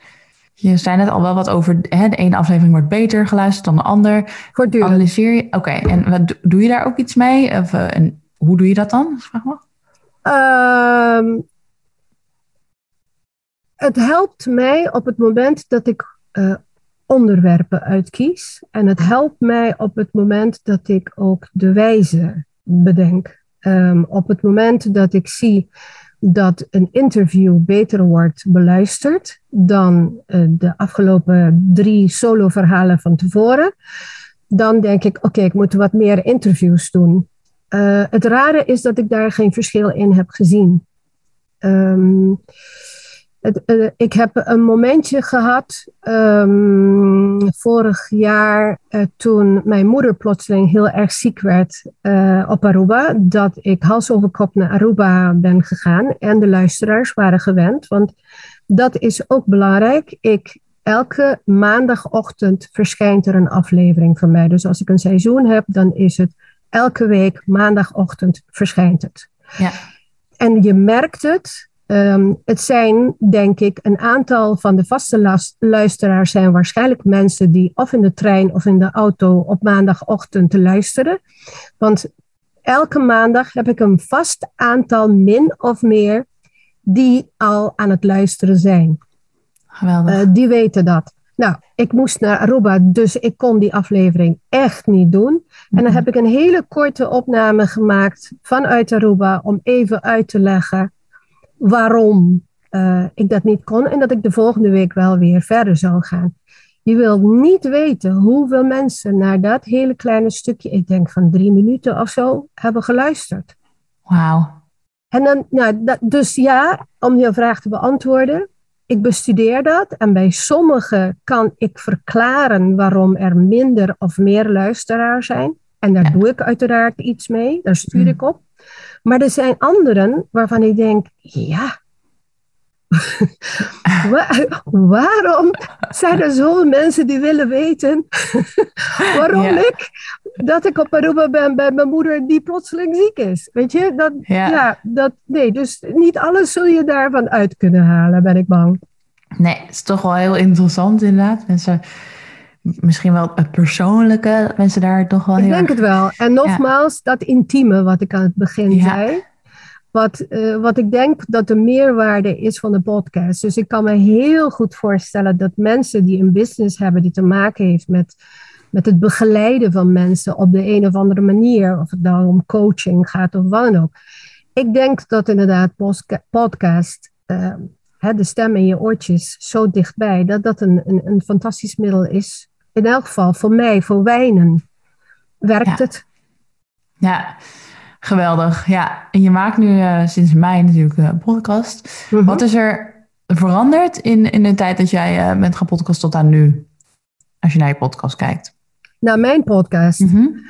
Je 0.55 0.76
zei 0.76 0.96
net 0.96 1.09
al 1.09 1.22
wel 1.22 1.35
wat 1.35 1.50
over 1.50 1.79
hè, 1.81 2.09
de 2.09 2.16
ene 2.16 2.37
aflevering 2.37 2.72
wordt 2.72 2.88
beter 2.88 3.26
geluisterd 3.26 3.64
dan 3.64 3.76
de 3.76 3.83
ander. 3.83 4.22
Voortdurend. 4.52 4.90
Analyseer 4.90 5.35
je. 5.35 5.42
Oké, 5.42 5.57
okay, 5.57 5.81
en 5.81 6.11
wat, 6.11 6.35
doe 6.42 6.62
je 6.62 6.68
daar 6.68 6.85
ook 6.87 6.96
iets 6.96 7.14
mee? 7.14 7.59
Of, 7.59 7.72
uh, 7.72 7.96
en 7.96 8.22
hoe 8.37 8.57
doe 8.57 8.68
je 8.68 8.74
dat 8.74 8.90
dan? 8.90 9.16
Vraag 9.18 9.42
me. 9.44 9.57
Um, 10.22 11.46
het 13.76 13.96
helpt 13.96 14.46
mij 14.46 14.92
op 14.92 15.07
het 15.07 15.18
moment 15.18 15.68
dat 15.68 15.87
ik 15.87 16.18
uh, 16.33 16.55
onderwerpen 17.07 17.83
uitkies. 17.83 18.64
En 18.70 18.87
het 18.87 18.98
helpt 18.98 19.40
mij 19.40 19.79
op 19.79 19.96
het 19.96 20.12
moment 20.12 20.61
dat 20.62 20.88
ik 20.88 21.12
ook 21.14 21.48
de 21.52 21.72
wijze 21.72 22.44
bedenk. 22.62 23.44
Um, 23.66 24.07
op 24.09 24.29
het 24.29 24.42
moment 24.42 24.94
dat 24.94 25.12
ik 25.12 25.29
zie 25.29 25.68
dat 26.18 26.66
een 26.70 26.88
interview 26.92 27.57
beter 27.59 28.02
wordt 28.02 28.44
beluisterd 28.48 29.40
dan 29.48 30.20
uh, 30.26 30.46
de 30.48 30.74
afgelopen 30.76 31.70
drie 31.74 32.09
solo-verhalen 32.09 32.98
van 32.98 33.16
tevoren, 33.16 33.74
dan 34.48 34.81
denk 34.81 35.05
ik: 35.05 35.18
oké, 35.24 35.40
ik 35.40 35.55
moet 35.55 35.72
wat 35.72 35.92
meer 35.92 36.24
interviews 36.24 36.90
doen. 36.90 37.29
Uh, 37.68 38.05
het 38.11 38.24
rare 38.24 38.64
is 38.64 38.83
dat 38.83 38.98
ik 38.98 39.09
daar 39.09 39.33
geen 39.33 39.52
verschil 39.52 39.88
in 39.88 40.12
heb 40.12 40.31
gezien. 40.31 40.87
Um, 41.59 42.40
ik 43.97 44.13
heb 44.13 44.31
een 44.33 44.63
momentje 44.63 45.23
gehad 45.23 45.87
um, 46.03 47.53
vorig 47.53 48.11
jaar 48.11 48.79
uh, 48.91 49.03
toen 49.17 49.61
mijn 49.65 49.87
moeder 49.87 50.15
plotseling 50.15 50.71
heel 50.71 50.89
erg 50.89 51.13
ziek 51.13 51.41
werd 51.41 51.85
uh, 52.03 52.47
op 52.49 52.65
Aruba. 52.65 53.15
Dat 53.19 53.53
ik 53.61 53.83
hals 53.83 54.11
over 54.11 54.29
kop 54.29 54.55
naar 54.55 54.71
Aruba 54.71 55.33
ben 55.33 55.63
gegaan 55.63 56.15
en 56.19 56.41
de 56.41 56.49
luisteraars 56.49 57.15
waren 57.15 57.41
gewend. 57.41 57.89
Want 57.89 58.13
dat 58.67 58.99
is 58.99 59.31
ook 59.31 59.45
belangrijk. 59.47 60.17
Ik, 60.21 60.59
elke 60.83 61.41
maandagochtend 61.45 62.69
verschijnt 62.73 63.27
er 63.27 63.35
een 63.35 63.49
aflevering 63.49 64.19
van 64.19 64.31
mij. 64.31 64.49
Dus 64.49 64.67
als 64.67 64.81
ik 64.81 64.89
een 64.89 64.99
seizoen 64.99 65.47
heb, 65.47 65.65
dan 65.67 65.95
is 65.95 66.17
het 66.17 66.35
elke 66.69 67.07
week 67.07 67.43
maandagochtend 67.45 68.43
verschijnt 68.47 69.03
het. 69.03 69.29
Ja. 69.59 69.71
En 70.37 70.63
je 70.63 70.75
merkt 70.75 71.23
het 71.23 71.69
Um, 71.87 72.42
het 72.44 72.61
zijn, 72.61 73.14
denk 73.31 73.61
ik, 73.61 73.79
een 73.83 73.99
aantal 73.99 74.57
van 74.57 74.77
de 74.77 74.85
vaste 74.85 75.38
luisteraars 75.59 76.31
zijn 76.31 76.53
waarschijnlijk 76.53 77.05
mensen 77.05 77.51
die 77.51 77.70
of 77.75 77.92
in 77.92 78.01
de 78.01 78.14
trein 78.14 78.55
of 78.55 78.64
in 78.64 78.79
de 78.79 78.90
auto 78.90 79.38
op 79.38 79.62
maandagochtend 79.62 80.51
te 80.51 80.61
luisteren. 80.61 81.20
Want 81.79 82.07
elke 82.62 82.99
maandag 82.99 83.53
heb 83.53 83.68
ik 83.68 83.81
een 83.81 84.01
vast 84.01 84.49
aantal 84.55 85.09
min 85.09 85.55
of 85.59 85.83
meer 85.83 86.27
die 86.81 87.31
al 87.37 87.72
aan 87.77 87.90
het 87.90 88.05
luisteren 88.05 88.57
zijn. 88.57 88.99
Geweldig. 89.66 90.22
Uh, 90.22 90.33
die 90.33 90.49
weten 90.49 90.85
dat. 90.85 91.14
Nou, 91.37 91.57
ik 91.75 91.92
moest 91.92 92.20
naar 92.20 92.38
Aruba, 92.38 92.79
dus 92.83 93.16
ik 93.16 93.37
kon 93.37 93.59
die 93.59 93.75
aflevering 93.75 94.38
echt 94.49 94.87
niet 94.87 95.12
doen. 95.12 95.33
En 95.70 95.83
dan 95.83 95.85
mhm. 95.85 95.94
heb 95.94 96.09
ik 96.09 96.14
een 96.14 96.27
hele 96.27 96.64
korte 96.68 97.11
opname 97.11 97.66
gemaakt 97.66 98.33
vanuit 98.42 98.92
Aruba 98.92 99.40
om 99.42 99.61
even 99.62 100.03
uit 100.03 100.29
te 100.29 100.38
leggen 100.38 100.90
waarom 101.59 102.42
uh, 102.71 103.05
ik 103.14 103.29
dat 103.29 103.45
niet 103.45 103.64
kon 103.64 103.87
en 103.87 103.99
dat 103.99 104.11
ik 104.11 104.23
de 104.23 104.31
volgende 104.31 104.71
week 104.71 104.92
wel 104.92 105.19
weer 105.19 105.42
verder 105.42 105.77
zou 105.77 106.05
gaan. 106.05 106.35
Je 106.83 106.97
wilt 106.97 107.23
niet 107.23 107.69
weten 107.69 108.12
hoeveel 108.12 108.64
mensen 108.64 109.19
naar 109.19 109.40
dat 109.40 109.64
hele 109.64 109.95
kleine 109.95 110.31
stukje, 110.31 110.71
ik 110.71 110.87
denk 110.87 111.11
van 111.11 111.31
drie 111.31 111.53
minuten 111.53 112.01
of 112.01 112.09
zo, 112.09 112.49
hebben 112.55 112.83
geluisterd. 112.83 113.57
Wauw. 114.03 114.62
En 115.09 115.25
dan, 115.25 115.47
nou, 115.51 115.85
dat, 115.85 115.99
dus 116.01 116.35
ja, 116.35 116.87
om 116.99 117.16
je 117.16 117.33
vraag 117.33 117.61
te 117.61 117.69
beantwoorden, 117.69 118.49
ik 118.87 119.03
bestudeer 119.03 119.62
dat 119.62 119.92
en 119.92 120.12
bij 120.12 120.31
sommigen 120.31 121.21
kan 121.25 121.53
ik 121.57 121.79
verklaren 121.79 122.77
waarom 122.77 123.16
er 123.16 123.37
minder 123.37 123.95
of 123.99 124.19
meer 124.19 124.49
luisteraars 124.49 125.27
zijn. 125.27 125.55
En 125.79 125.95
daar 125.95 126.12
doe 126.12 126.29
ik 126.29 126.42
uiteraard 126.42 127.01
iets 127.01 127.29
mee, 127.29 127.61
daar 127.62 127.77
stuur 127.77 128.01
mm. 128.01 128.07
ik 128.07 128.23
op. 128.23 128.40
Maar 129.07 129.21
er 129.21 129.31
zijn 129.31 129.55
anderen 129.59 130.29
waarvan 130.31 130.62
ik 130.62 130.77
denk, 130.77 131.07
ja, 131.16 131.79
waarom 134.71 135.51
zijn 135.88 136.23
er 136.23 136.31
zoveel 136.31 136.64
mensen 136.64 137.07
die 137.07 137.19
willen 137.19 137.49
weten 137.49 138.07
waarom 139.19 139.47
ik 139.47 139.90
dat 140.35 140.66
ik 140.66 140.79
op 140.79 140.95
Aruba 140.95 141.29
ben 141.29 141.57
bij 141.57 141.71
mijn 141.71 141.88
moeder 141.88 142.27
die 142.27 142.40
plotseling 142.40 142.97
ziek 142.97 143.27
is? 143.27 143.51
Weet 143.53 143.73
je, 143.73 143.92
dat, 143.97 144.12
ja. 144.21 144.79
dat, 144.83 145.12
nee, 145.25 145.53
dus 145.53 145.83
niet 145.95 146.19
alles 146.19 146.53
zul 146.53 146.66
je 146.66 146.85
daarvan 146.85 147.31
uit 147.31 147.57
kunnen 147.57 147.85
halen, 147.85 148.23
ben 148.23 148.37
ik 148.37 148.47
bang. 148.47 148.81
Nee, 149.37 149.57
het 149.61 149.71
is 149.71 149.83
toch 149.83 150.03
wel 150.03 150.14
heel 150.14 150.37
interessant 150.37 151.03
inderdaad. 151.03 151.47
Mensen, 151.47 151.81
misschien 152.81 153.12
wel 153.12 153.33
het 153.35 153.50
persoonlijke, 153.50 154.55
mensen 154.57 154.81
daar 154.81 155.09
toch 155.09 155.24
wel 155.24 155.37
ik 155.37 155.44
heel 155.44 155.52
Ik 155.52 155.57
denk 155.59 155.68
het 155.68 155.81
wel. 155.81 156.11
En 156.16 156.33
nogmaals, 156.33 157.02
dat 157.02 157.22
intieme 157.22 157.83
wat 157.83 158.00
ik 158.00 158.14
aan 158.14 158.22
het 158.22 158.35
begin 158.35 158.81
zei 158.81 159.22
wat, 159.96 160.24
uh, 160.29 160.57
wat 160.57 160.79
ik 160.79 160.90
denk 160.90 161.22
dat 161.29 161.46
de 161.46 161.55
meerwaarde 161.55 162.38
is 162.38 162.59
van 162.59 162.72
de 162.72 162.81
podcast. 162.81 163.40
Dus 163.40 163.57
ik 163.57 163.68
kan 163.68 163.85
me 163.85 163.92
heel 163.92 164.50
goed 164.50 164.74
voorstellen 164.74 165.37
dat 165.37 165.50
mensen 165.55 166.05
die 166.05 166.20
een 166.20 166.33
business 166.33 166.79
hebben 166.79 167.02
die 167.02 167.11
te 167.11 167.22
maken 167.22 167.66
heeft 167.66 167.88
met, 167.88 168.14
met 168.70 168.87
het 168.87 168.98
begeleiden 168.98 169.72
van 169.72 169.92
mensen 169.92 170.37
op 170.37 170.52
de 170.52 170.66
een 170.66 170.87
of 170.87 170.94
andere 170.94 171.20
manier, 171.20 171.81
of 171.81 171.90
het 171.90 172.02
nou 172.02 172.26
om 172.26 172.46
coaching 172.46 173.11
gaat 173.11 173.35
of 173.35 173.44
wat 173.48 173.72
dan 173.72 173.83
ook. 173.83 173.92
Ik 174.52 174.74
denk 174.74 175.09
dat 175.09 175.29
inderdaad 175.29 175.70
podcast, 176.31 177.11
uh, 177.26 177.55
de 177.98 178.24
stem 178.24 178.57
in 178.57 178.66
je 178.66 178.81
oortjes, 178.81 179.37
zo 179.38 179.70
dichtbij, 179.70 180.24
dat 180.24 180.42
dat 180.42 180.61
een, 180.61 180.83
een, 180.85 181.00
een 181.05 181.22
fantastisch 181.22 181.76
middel 181.76 182.05
is. 182.05 182.48
In 182.77 182.87
elk 182.87 183.07
geval 183.07 183.33
voor 183.33 183.51
mij, 183.51 183.83
voor 183.83 184.03
wijnen, 184.03 184.69
werkt 185.39 185.79
het. 185.79 186.05
Ja, 186.99 187.37
Geweldig, 188.07 188.67
ja. 188.67 189.09
En 189.11 189.23
je 189.23 189.31
maakt 189.31 189.57
nu 189.57 189.79
uh, 189.79 190.07
sinds 190.07 190.33
mei 190.33 190.62
natuurlijk 190.62 190.97
een 190.97 191.19
podcast. 191.19 192.07
Mhm. 192.11 192.25
Wat 192.25 192.41
is 192.41 192.55
er 192.55 192.95
veranderd 193.27 193.97
in, 193.97 194.31
in 194.31 194.43
de 194.43 194.55
tijd 194.55 194.77
dat 194.77 194.91
jij 194.91 195.31
uh, 195.31 195.41
bent 195.41 195.57
gaan 195.57 195.67
tot 195.99 196.15
aan 196.15 196.29
nu? 196.29 196.67
Als 197.39 197.53
je 197.53 197.59
naar 197.59 197.69
je 197.69 197.75
podcast 197.75 198.17
kijkt. 198.17 198.57
Naar 198.99 199.19
mijn 199.19 199.45
podcast? 199.45 200.01
Mm 200.01 200.09
-hmm. 200.09 200.45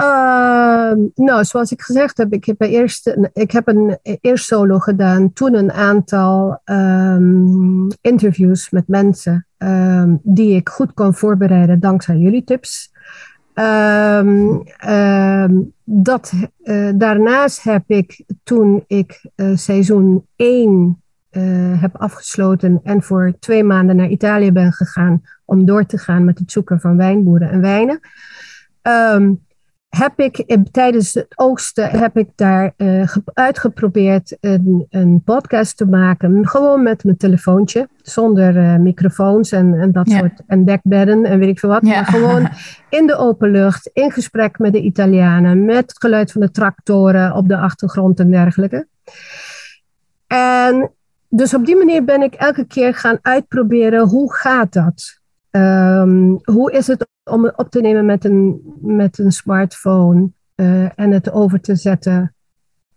Uh, 0.00 0.92
nou, 1.14 1.44
zoals 1.44 1.72
ik 1.72 1.82
gezegd 1.82 2.18
heb, 2.18 2.32
ik 2.32 2.44
heb, 2.44 2.60
eerst, 2.60 3.16
ik 3.32 3.50
heb 3.50 3.68
een, 3.68 3.98
eerst 4.02 4.46
solo 4.46 4.78
gedaan. 4.78 5.32
Toen 5.32 5.54
een 5.54 5.72
aantal 5.72 6.60
um, 6.64 7.88
interviews 8.00 8.70
met 8.70 8.88
mensen 8.88 9.46
um, 9.58 10.20
die 10.22 10.54
ik 10.54 10.68
goed 10.68 10.94
kon 10.94 11.14
voorbereiden 11.14 11.80
dankzij 11.80 12.16
jullie 12.16 12.44
tips. 12.44 12.92
Dat, 15.92 16.32
uh, 16.62 16.90
daarnaast 16.94 17.62
heb 17.62 17.82
ik 17.86 18.24
toen 18.42 18.84
ik 18.86 19.26
uh, 19.36 19.56
seizoen 19.56 20.26
1 20.36 21.02
uh, 21.30 21.72
eh, 21.72 21.80
heb 21.80 21.96
afgesloten 21.96 22.80
en 22.82 23.02
voor 23.02 23.32
twee 23.38 23.64
maanden 23.64 23.96
naar 23.96 24.08
Italië 24.08 24.52
ben 24.52 24.72
gegaan 24.72 25.22
om 25.44 25.64
door 25.64 25.86
te 25.86 25.98
gaan 25.98 26.24
met 26.24 26.38
het 26.38 26.52
zoeken 26.52 26.80
van 26.80 26.96
wijnboeren 26.96 27.50
en 27.50 27.60
wijnen. 27.60 28.00
Heb 29.90 30.20
ik 30.20 30.44
tijdens 30.70 31.14
het 31.14 31.38
oogsten 31.38 31.90
heb 31.90 32.16
ik 32.16 32.28
daar 32.34 32.72
uh, 32.76 33.16
uitgeprobeerd 33.24 34.36
een, 34.40 34.86
een, 34.90 35.22
podcast 35.24 35.76
te 35.76 35.86
maken. 35.86 36.48
Gewoon 36.48 36.82
met 36.82 37.04
mijn 37.04 37.16
telefoontje, 37.16 37.88
zonder 38.02 38.56
uh, 38.56 38.76
microfoons 38.76 39.52
en, 39.52 39.74
en 39.74 39.92
dat 39.92 40.08
soort 40.10 40.42
en 40.46 40.64
dekbedden 40.64 41.24
en 41.24 41.38
weet 41.38 41.48
ik 41.48 41.58
veel 41.58 41.68
wat. 41.68 41.86
Ja. 41.86 41.94
Maar 41.94 42.04
gewoon 42.04 42.48
in 42.98 43.06
de 43.06 43.16
open 43.16 43.50
lucht, 43.50 43.90
in 43.92 44.10
gesprek 44.10 44.58
met 44.58 44.72
de 44.72 44.80
Italianen, 44.80 45.64
met 45.64 45.76
het 45.76 45.98
geluid 45.98 46.32
van 46.32 46.40
de 46.40 46.50
tractoren 46.50 47.34
op 47.34 47.48
de 47.48 47.56
achtergrond 47.56 48.20
en 48.20 48.30
dergelijke. 48.30 48.86
En 50.26 50.90
dus 51.28 51.54
op 51.54 51.66
die 51.66 51.76
manier 51.76 52.04
ben 52.04 52.22
ik 52.22 52.34
elke 52.34 52.66
keer 52.66 52.94
gaan 52.94 53.18
uitproberen 53.22 54.08
hoe 54.08 54.34
gaat 54.34 54.72
dat? 54.72 55.19
Um, 55.50 56.38
hoe 56.44 56.72
is 56.72 56.86
het 56.86 57.08
om 57.24 57.52
op 57.56 57.70
te 57.70 57.80
nemen 57.80 58.06
met 58.06 58.24
een, 58.24 58.60
met 58.80 59.18
een 59.18 59.32
smartphone 59.32 60.30
uh, 60.56 60.98
en 60.98 61.10
het 61.10 61.32
over 61.32 61.60
te 61.60 61.76
zetten 61.76 62.34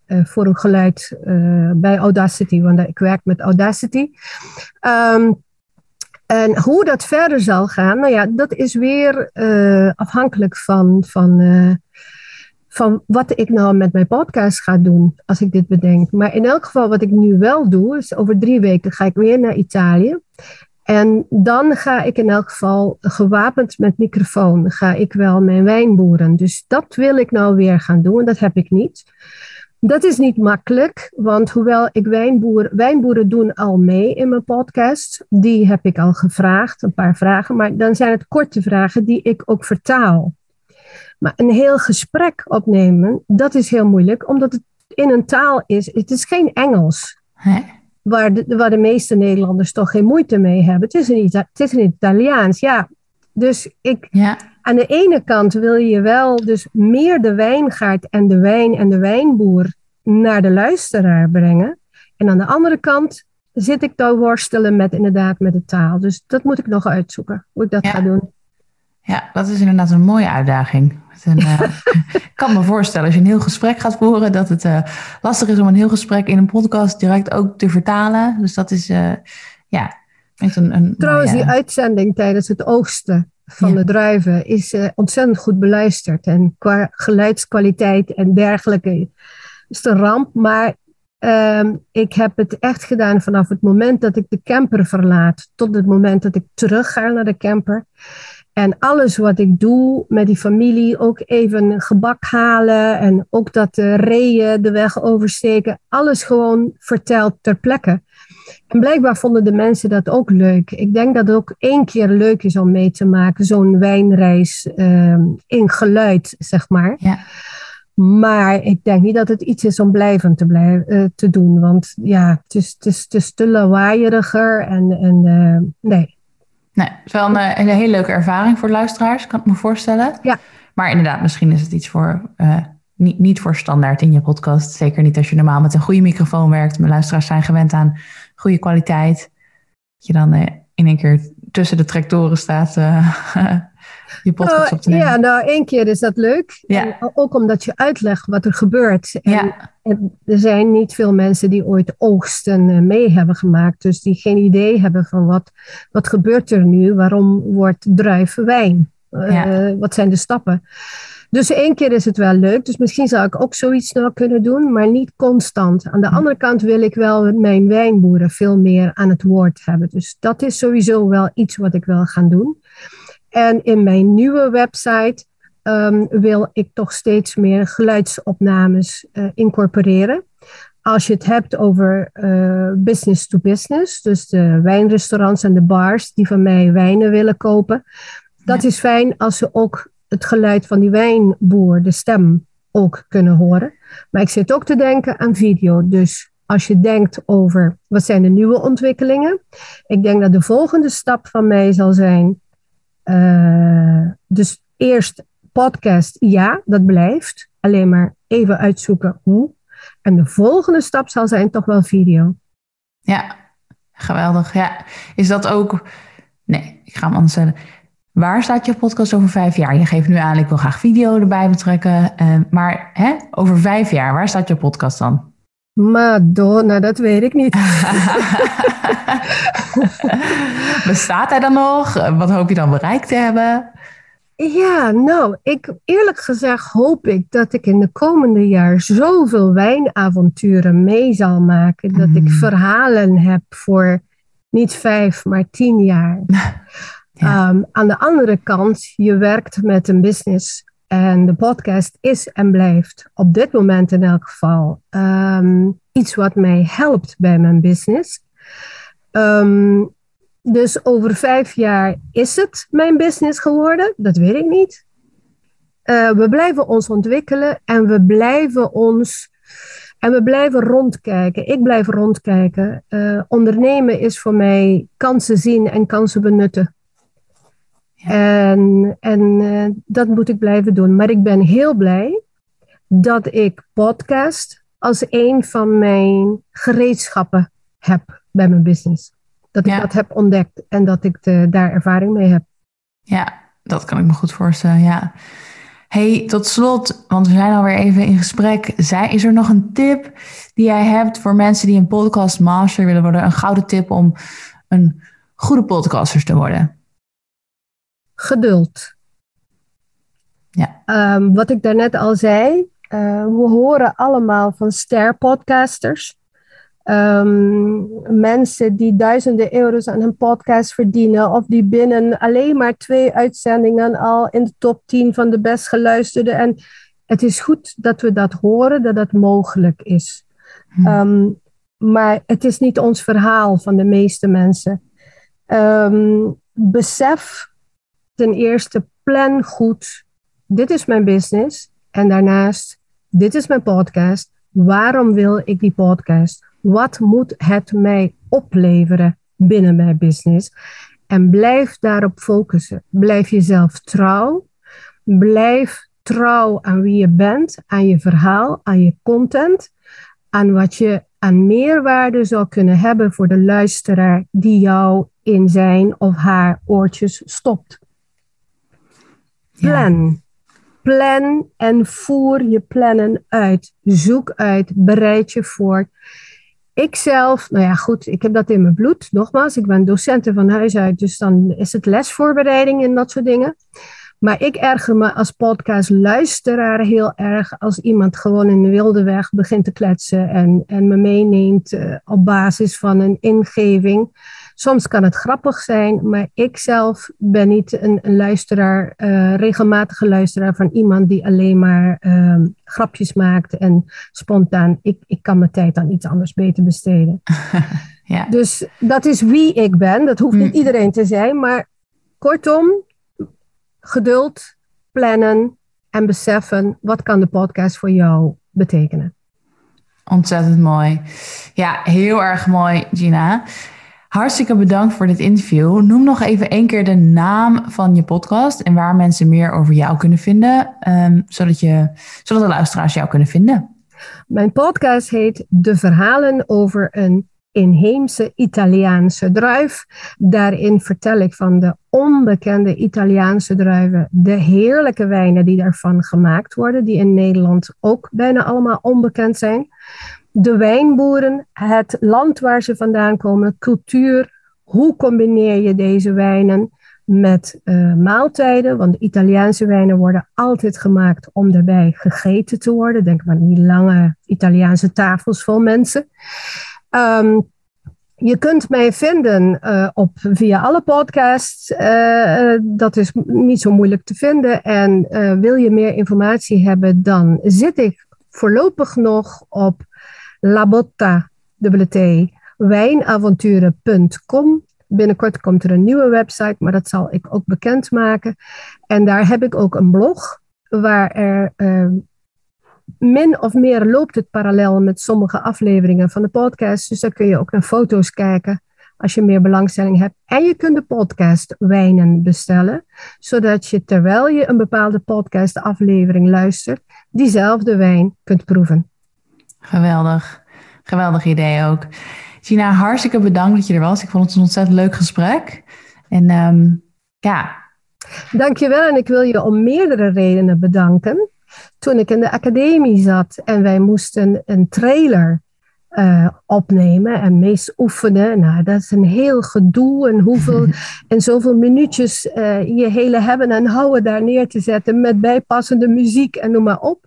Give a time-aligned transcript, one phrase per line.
[0.08, 4.10] uh, voor een geluid uh, bij Audacity, want ik werk met Audacity.
[5.16, 5.44] Um,
[6.26, 9.30] en hoe dat verder zal gaan, nou ja, dat is weer
[9.96, 11.42] afhankelijk van, van,
[12.68, 16.12] van wat ik nou met mijn podcast ga doen, als ik dit bedenk.
[16.12, 19.16] Maar in elk geval, wat ik nu wel doe, is over drie weken ga ik
[19.16, 20.18] weer naar Italië.
[20.84, 25.96] En dan ga ik in elk geval gewapend met microfoon, ga ik wel mijn wijn
[25.96, 26.36] boeren.
[26.36, 29.04] Dus dat wil ik nou weer gaan doen, dat heb ik niet.
[29.80, 35.26] Dat is niet makkelijk, want hoewel ik wijnboer, wijnboeren doen al mee in mijn podcast,
[35.30, 39.22] die heb ik al gevraagd, een paar vragen, maar dan zijn het korte vragen die
[39.22, 40.34] ik ook vertaal.
[41.20, 45.86] Maar een heel gesprek opnemen, dat is heel moeilijk, omdat het in een taal is,
[45.94, 47.22] het is geen Engels.
[47.34, 47.62] Hè?
[48.04, 50.82] Waar de, waar de meeste Nederlanders toch geen moeite mee hebben.
[50.82, 52.90] Het is een, het is een Italiaans, ja.
[53.32, 54.38] Dus ik, ja.
[54.62, 58.90] aan de ene kant wil je wel dus meer de wijngaard en de wijn en
[58.90, 61.78] de wijnboer naar de luisteraar brengen.
[62.18, 66.00] En aan de andere kant zit ik te worstelen met inderdaad met de taal.
[66.00, 68.32] Dus dat moet ik nog uitzoeken, hoe ik dat ga doen.
[69.02, 71.00] Ja, dat is inderdaad een mooie uitdaging.
[71.28, 71.62] Uh,
[72.14, 74.82] ik kan me voorstellen, als je een heel gesprek gaat voeren, dat het uh,
[75.22, 78.38] lastig is om een heel gesprek in een podcast direct ook te vertalen.
[78.40, 79.14] Dus dat is, uh,
[79.68, 79.98] ja,
[80.36, 86.26] een, een Trouwens, die uitzending tijdens het oogsten van de druiven is ontzettend goed beluisterd.
[86.26, 89.10] En qua geluidskwaliteit en dergelijke
[89.68, 90.34] is het een ramp.
[90.34, 90.76] Maar
[91.20, 95.76] ehm, ik heb het echt gedaan vanaf het moment dat ik de camper verlaat tot
[95.76, 97.86] het moment dat ik terug ga naar de camper.
[98.54, 103.76] En alles wat ik doe met die familie, ook even gebak halen en ook dat
[103.76, 108.02] de reeën de weg oversteken, alles gewoon verteld ter plekke.
[108.68, 110.72] En blijkbaar vonden de mensen dat ook leuk.
[110.72, 114.70] Ik denk dat het ook één keer leuk is om mee te maken, zo'n wijnreis
[114.76, 116.96] uh, in geluid, zeg maar.
[116.98, 117.20] Ja.
[117.94, 121.60] Maar ik denk niet dat het iets is om blijvend te, blijven, uh, te doen.
[121.60, 124.62] Want ja, het is, het is, het is te lawaaieriger.
[124.62, 126.18] En, en uh, nee,
[126.74, 129.54] Nee, het is wel een, eh, een hele leuke ervaring voor luisteraars, kan ik me
[129.54, 130.18] voorstellen.
[130.22, 130.40] Ja.
[130.74, 132.58] Maar inderdaad, misschien is het iets voor, uh,
[132.96, 134.72] niet, niet voor standaard in je podcast.
[134.72, 136.80] Zeker niet als je normaal met een goede microfoon werkt.
[136.80, 137.98] Mijn luisteraars zijn gewend aan
[138.36, 139.32] goede kwaliteit.
[139.98, 140.46] Dat je dan uh,
[140.76, 141.20] in één keer
[141.52, 142.78] tussen de tractoren staat
[144.24, 145.06] je podcast op te nemen.
[145.06, 146.64] Ja, nou één keer is dat leuk.
[146.68, 146.98] Ja.
[147.14, 149.20] ook omdat je uitlegt wat er gebeurt.
[149.22, 149.72] En, ja.
[149.82, 153.82] en, er zijn niet veel mensen die ooit oogsten eh, mee hebben gemaakt.
[153.82, 155.52] Dus die geen idee hebben van wat,
[155.92, 156.94] wat gebeurt er nu?
[156.94, 158.92] Waarom wordt druif wijn?
[159.12, 160.64] Uh, wat zijn de stappen?
[161.34, 162.66] Dus één keer is het wel leuk.
[162.66, 165.88] Dus misschien zou ik ook zoiets nog kunnen doen, maar niet constant.
[165.88, 166.16] Aan de hm.
[166.16, 169.90] andere kant wil ik wel mijn wijnboeren veel meer aan het woord hebben.
[169.92, 172.58] Dus dat is sowieso wel iets wat ik wil gaan doen.
[173.34, 175.26] En in mijn nieuwe website
[175.64, 180.24] um, wil ik toch steeds meer geluidsopnames uh, incorporeren.
[180.82, 186.14] Als je het hebt over uh, business to business, dus de wijnrestaurants en de bars
[186.14, 187.84] die van mij wijnen willen kopen,
[188.46, 193.36] dat is fijn als ze ook het geluid van die wijnboer, de stem, ook kunnen
[193.36, 193.74] horen.
[194.10, 195.82] Maar ik zit ook te denken aan video.
[195.88, 199.40] Dus als je denkt over wat zijn de nieuwe ontwikkelingen.
[199.88, 202.42] Ik denk dat de volgende stap van mij zal zijn.
[203.06, 207.50] Uh, dus eerst podcast, ja, dat blijft.
[207.60, 209.52] Alleen maar even uitzoeken hoe.
[210.02, 212.36] En de volgende stap zal zijn toch wel video.
[213.02, 213.36] Ja,
[213.92, 214.54] geweldig.
[214.54, 214.86] Ja,
[215.16, 215.88] is dat ook.
[216.44, 217.56] Nee, ik ga hem anders stellen.
[218.12, 219.76] Waar staat je podcast over vijf jaar?
[219.76, 222.14] Je geeft nu aan, ik wil graag video erbij betrekken.
[222.22, 225.33] Uh, maar hè, over vijf jaar, waar staat je podcast dan?
[225.74, 227.54] Madonna, dat weet ik niet.
[230.88, 231.94] Bestaat hij dan nog?
[231.94, 233.72] Wat hoop je dan bereikt te hebben?
[234.36, 240.84] Ja, nou, ik, eerlijk gezegd hoop ik dat ik in de komende jaar zoveel wijnavonturen
[240.84, 241.94] mee zal maken.
[241.94, 242.30] Dat ik mm.
[242.30, 244.02] verhalen heb voor
[244.50, 246.22] niet vijf, maar tien jaar.
[247.14, 250.64] Ehm, aan de andere kant, je werkt met een business
[250.94, 256.36] en de podcast is en blijft op dit moment in elk geval ehm, iets wat
[256.36, 258.24] mij helpt bij mijn business.
[259.12, 259.94] Um,
[260.42, 263.94] dus over vijf jaar is het mijn business geworden?
[263.98, 264.86] Dat weet ik niet.
[265.86, 269.32] Uh, we blijven ons ontwikkelen en we blijven ons.
[270.00, 271.48] En we blijven rondkijken.
[271.48, 272.84] Ik blijf rondkijken.
[272.90, 276.76] Uh, ondernemen is voor mij kansen zien en kansen benutten.
[278.06, 280.96] En, en uh, dat moet ik blijven doen.
[280.96, 282.22] Maar ik ben heel blij
[282.88, 289.12] dat ik podcast als een van mijn gereedschappen heb bij mijn business.
[289.52, 292.44] Dat ik dat heb ontdekt en dat ik de, daar ervaring mee heb.
[293.02, 293.34] Ja,
[293.64, 295.12] dat kan ik me goed voorstellen, ja.
[295.88, 298.74] Hey, tot slot, want we zijn alweer even in gesprek.
[298.78, 300.12] Zij, is er nog een tip
[300.54, 303.24] die jij hebt voor mensen die een podcast master willen worden?
[303.24, 304.14] Een gouden tip om
[304.68, 305.02] een
[305.36, 306.83] goede podcaster te worden?
[308.24, 308.96] Geduld.
[310.50, 310.84] Ja.
[311.16, 312.56] Um, wat ik daarnet al zei,
[312.90, 316.16] uh, we horen allemaal van ster-podcasters.
[316.84, 323.14] Um, mensen die duizenden euro's aan een podcast verdienen, of die binnen alleen maar twee
[323.14, 326.32] uitzendingen al in de top 10 van de best geluisterde.
[326.32, 326.56] En
[327.06, 330.26] het is goed dat we dat horen, dat dat mogelijk is.
[330.70, 330.88] Hm.
[330.88, 331.40] Um,
[331.78, 334.82] maar het is niet ons verhaal van de meeste mensen.
[335.48, 337.52] Um, besef
[338.16, 340.06] ten eerste, plan goed.
[340.46, 341.72] Dit is mijn business.
[341.92, 344.32] En daarnaast, dit is mijn podcast.
[344.50, 346.46] Waarom wil ik die podcast?
[346.62, 350.52] Wat moet het mij opleveren binnen mijn business?
[351.08, 352.84] En blijf daarop focussen.
[352.90, 354.48] Blijf jezelf trouw.
[355.04, 359.72] Blijf trouw aan wie je bent, aan je verhaal, aan je content,
[360.30, 366.00] aan wat je aan meerwaarde zou kunnen hebben voor de luisteraar die jou in zijn
[366.00, 367.83] of haar oortjes stopt.
[369.60, 370.22] Plan.
[370.82, 373.74] Plan en voer je plannen uit.
[373.84, 375.90] Zoek uit, bereid je voor.
[376.74, 379.08] Ik zelf, nou ja, goed, ik heb dat in mijn bloed.
[379.12, 383.26] Nogmaals, ik ben docenten van huis uit, dus dan is het lesvoorbereiding en dat soort
[383.26, 383.56] dingen.
[384.24, 389.30] Maar ik erger me als podcastluisteraar heel erg als iemand gewoon in de wilde weg
[389.30, 394.10] begint te kletsen en, en me meeneemt uh, op basis van een ingeving.
[394.64, 400.08] Soms kan het grappig zijn, maar ik zelf ben niet een, een luisteraar, uh, regelmatige
[400.08, 404.80] luisteraar van iemand die alleen maar uh, grapjes maakt en spontaan.
[404.82, 407.22] Ik, ik kan mijn tijd aan iets anders beter besteden.
[408.04, 408.26] ja.
[408.30, 410.06] Dus dat is wie ik ben.
[410.06, 410.60] Dat hoeft niet mm.
[410.60, 411.68] iedereen te zijn, maar
[412.18, 412.72] kortom,
[413.80, 414.56] geduld,
[414.92, 415.58] plannen
[415.90, 419.16] en beseffen wat kan de podcast voor jou betekenen.
[420.04, 421.02] Ontzettend mooi.
[421.54, 423.44] Ja, heel erg mooi, Gina.
[424.14, 425.82] Hartstikke bedankt voor dit interview.
[425.82, 429.74] Noem nog even één keer de naam van je podcast en waar mensen meer over
[429.74, 431.90] jou kunnen vinden, um, zodat, je,
[432.24, 433.76] zodat de luisteraars jou kunnen vinden.
[434.28, 439.86] Mijn podcast heet De Verhalen over een inheemse Italiaanse druif.
[440.18, 446.86] Daarin vertel ik van de onbekende Italiaanse druiven, de heerlijke wijnen die daarvan gemaakt worden,
[446.86, 449.68] die in Nederland ook bijna allemaal onbekend zijn
[450.34, 454.42] de wijnboeren, het land waar ze vandaan komen, cultuur.
[454.64, 456.72] Hoe combineer je deze wijnen?
[457.06, 458.78] met uh, maaltijden.
[458.78, 463.04] Want de Italiaanse wijnen worden altijd gemaakt om daarbij gegeten te worden.
[463.04, 466.08] Denk maar aan die lange Italiaanse tafels vol mensen.
[466.90, 467.52] Um,
[468.16, 471.70] je kunt mij vinden uh, op, via alle podcasts.
[471.70, 474.64] Uh, dat is niet zo moeilijk te vinden.
[474.64, 475.08] En
[475.40, 479.86] wil je meer informatie hebben, dan zit ik voorlopig nog op
[480.44, 481.30] labotta,
[482.58, 484.66] wijnavonturen.com.
[484.88, 488.36] Binnenkort komt er een nieuwe website, maar dat zal ik ook bekendmaken.
[488.88, 491.54] En daar heb ik ook een blog waar er
[492.98, 496.90] min of meer loopt het parallel met sommige afleveringen van de podcast.
[496.90, 498.62] Dus daar kun je ook naar foto's kijken
[498.98, 500.16] als je meer belangstelling hebt.
[500.26, 502.86] En je kunt de podcast wijnen bestellen,
[503.20, 508.88] zodat je terwijl je een bepaalde podcast aflevering luistert, diezelfde wijn kunt proeven.
[509.64, 510.42] Geweldig.
[510.84, 511.88] Geweldig idee ook.
[512.42, 514.04] Gina, hartstikke bedankt dat je er was.
[514.04, 515.64] Ik vond het een ontzettend leuk gesprek.
[516.10, 516.84] En um,
[517.20, 517.62] ja.
[518.32, 521.30] Dankjewel en ik wil je om meerdere redenen bedanken
[521.80, 525.42] toen ik in de academie zat en wij moesten een trailer
[525.92, 528.40] uh, opnemen en meest oefenen.
[528.40, 530.68] Nou, dat is een heel gedoe en hoeveel
[531.08, 535.88] en zoveel minuutjes uh, je hele hebben en houden daar neer te zetten met bijpassende
[535.88, 537.03] muziek en noem maar op.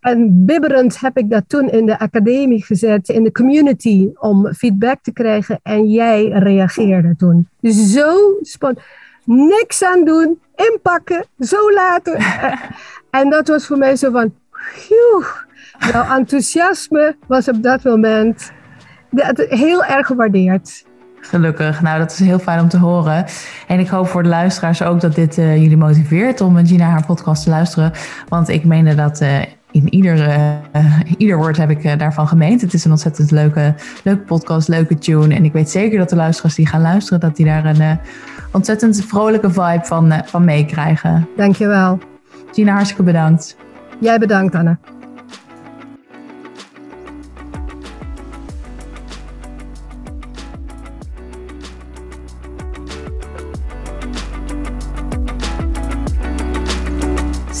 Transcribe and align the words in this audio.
En 0.00 0.44
bibberend 0.44 1.00
heb 1.00 1.16
ik 1.16 1.30
dat 1.30 1.42
toen 1.46 1.68
in 1.68 1.86
de 1.86 1.98
academie 1.98 2.64
gezet, 2.64 3.08
in 3.08 3.22
de 3.22 3.32
community, 3.32 4.10
om 4.14 4.54
feedback 4.54 4.98
te 5.02 5.12
krijgen. 5.12 5.60
En 5.62 5.86
jij 5.86 6.28
reageerde 6.28 7.14
toen. 7.16 7.48
Dus 7.60 7.92
zo 7.92 8.38
spannend. 8.40 8.84
Niks 9.24 9.82
aan 9.82 10.04
doen, 10.04 10.40
inpakken, 10.54 11.24
zo 11.38 11.72
laten. 11.72 12.18
En 13.10 13.30
dat 13.30 13.48
was 13.48 13.66
voor 13.66 13.78
mij 13.78 13.96
zo 13.96 14.10
van, 14.10 14.34
jouw 15.92 16.16
enthousiasme 16.16 17.16
was 17.26 17.48
op 17.48 17.62
dat 17.62 17.84
moment 17.84 18.52
heel 19.36 19.84
erg 19.84 20.06
gewaardeerd. 20.06 20.85
Gelukkig. 21.28 21.82
Nou, 21.82 21.98
dat 21.98 22.12
is 22.12 22.18
heel 22.18 22.38
fijn 22.38 22.60
om 22.60 22.68
te 22.68 22.78
horen. 22.78 23.24
En 23.66 23.78
ik 23.78 23.88
hoop 23.88 24.06
voor 24.08 24.22
de 24.22 24.28
luisteraars 24.28 24.82
ook 24.82 25.00
dat 25.00 25.14
dit 25.14 25.38
uh, 25.38 25.56
jullie 25.56 25.76
motiveert 25.76 26.40
om 26.40 26.66
Gina 26.66 26.88
haar 26.88 27.06
podcast 27.06 27.44
te 27.44 27.50
luisteren. 27.50 27.92
Want 28.28 28.48
ik 28.48 28.64
meende 28.64 28.94
dat 28.94 29.20
uh, 29.20 29.40
in 29.70 29.94
ieder, 29.94 30.18
uh, 30.18 30.84
ieder 31.18 31.36
woord 31.36 31.56
heb 31.56 31.70
ik 31.70 31.98
daarvan 31.98 32.28
gemeend. 32.28 32.60
Het 32.60 32.74
is 32.74 32.84
een 32.84 32.90
ontzettend 32.90 33.30
leuke, 33.30 33.74
leuke 34.04 34.22
podcast, 34.22 34.68
leuke 34.68 34.98
tune. 34.98 35.34
En 35.34 35.44
ik 35.44 35.52
weet 35.52 35.70
zeker 35.70 35.98
dat 35.98 36.08
de 36.08 36.16
luisteraars 36.16 36.54
die 36.54 36.66
gaan 36.66 36.80
luisteren, 36.80 37.20
dat 37.20 37.36
die 37.36 37.46
daar 37.46 37.64
een 37.64 37.98
ontzettend 38.52 39.04
vrolijke 39.04 39.50
vibe 39.50 39.80
van, 39.82 40.12
van 40.24 40.44
meekrijgen. 40.44 41.28
Dankjewel. 41.36 41.98
Tina, 42.52 42.72
hartstikke 42.72 43.02
bedankt. 43.02 43.56
Jij 44.00 44.18
bedankt, 44.18 44.54
Anne. 44.54 44.78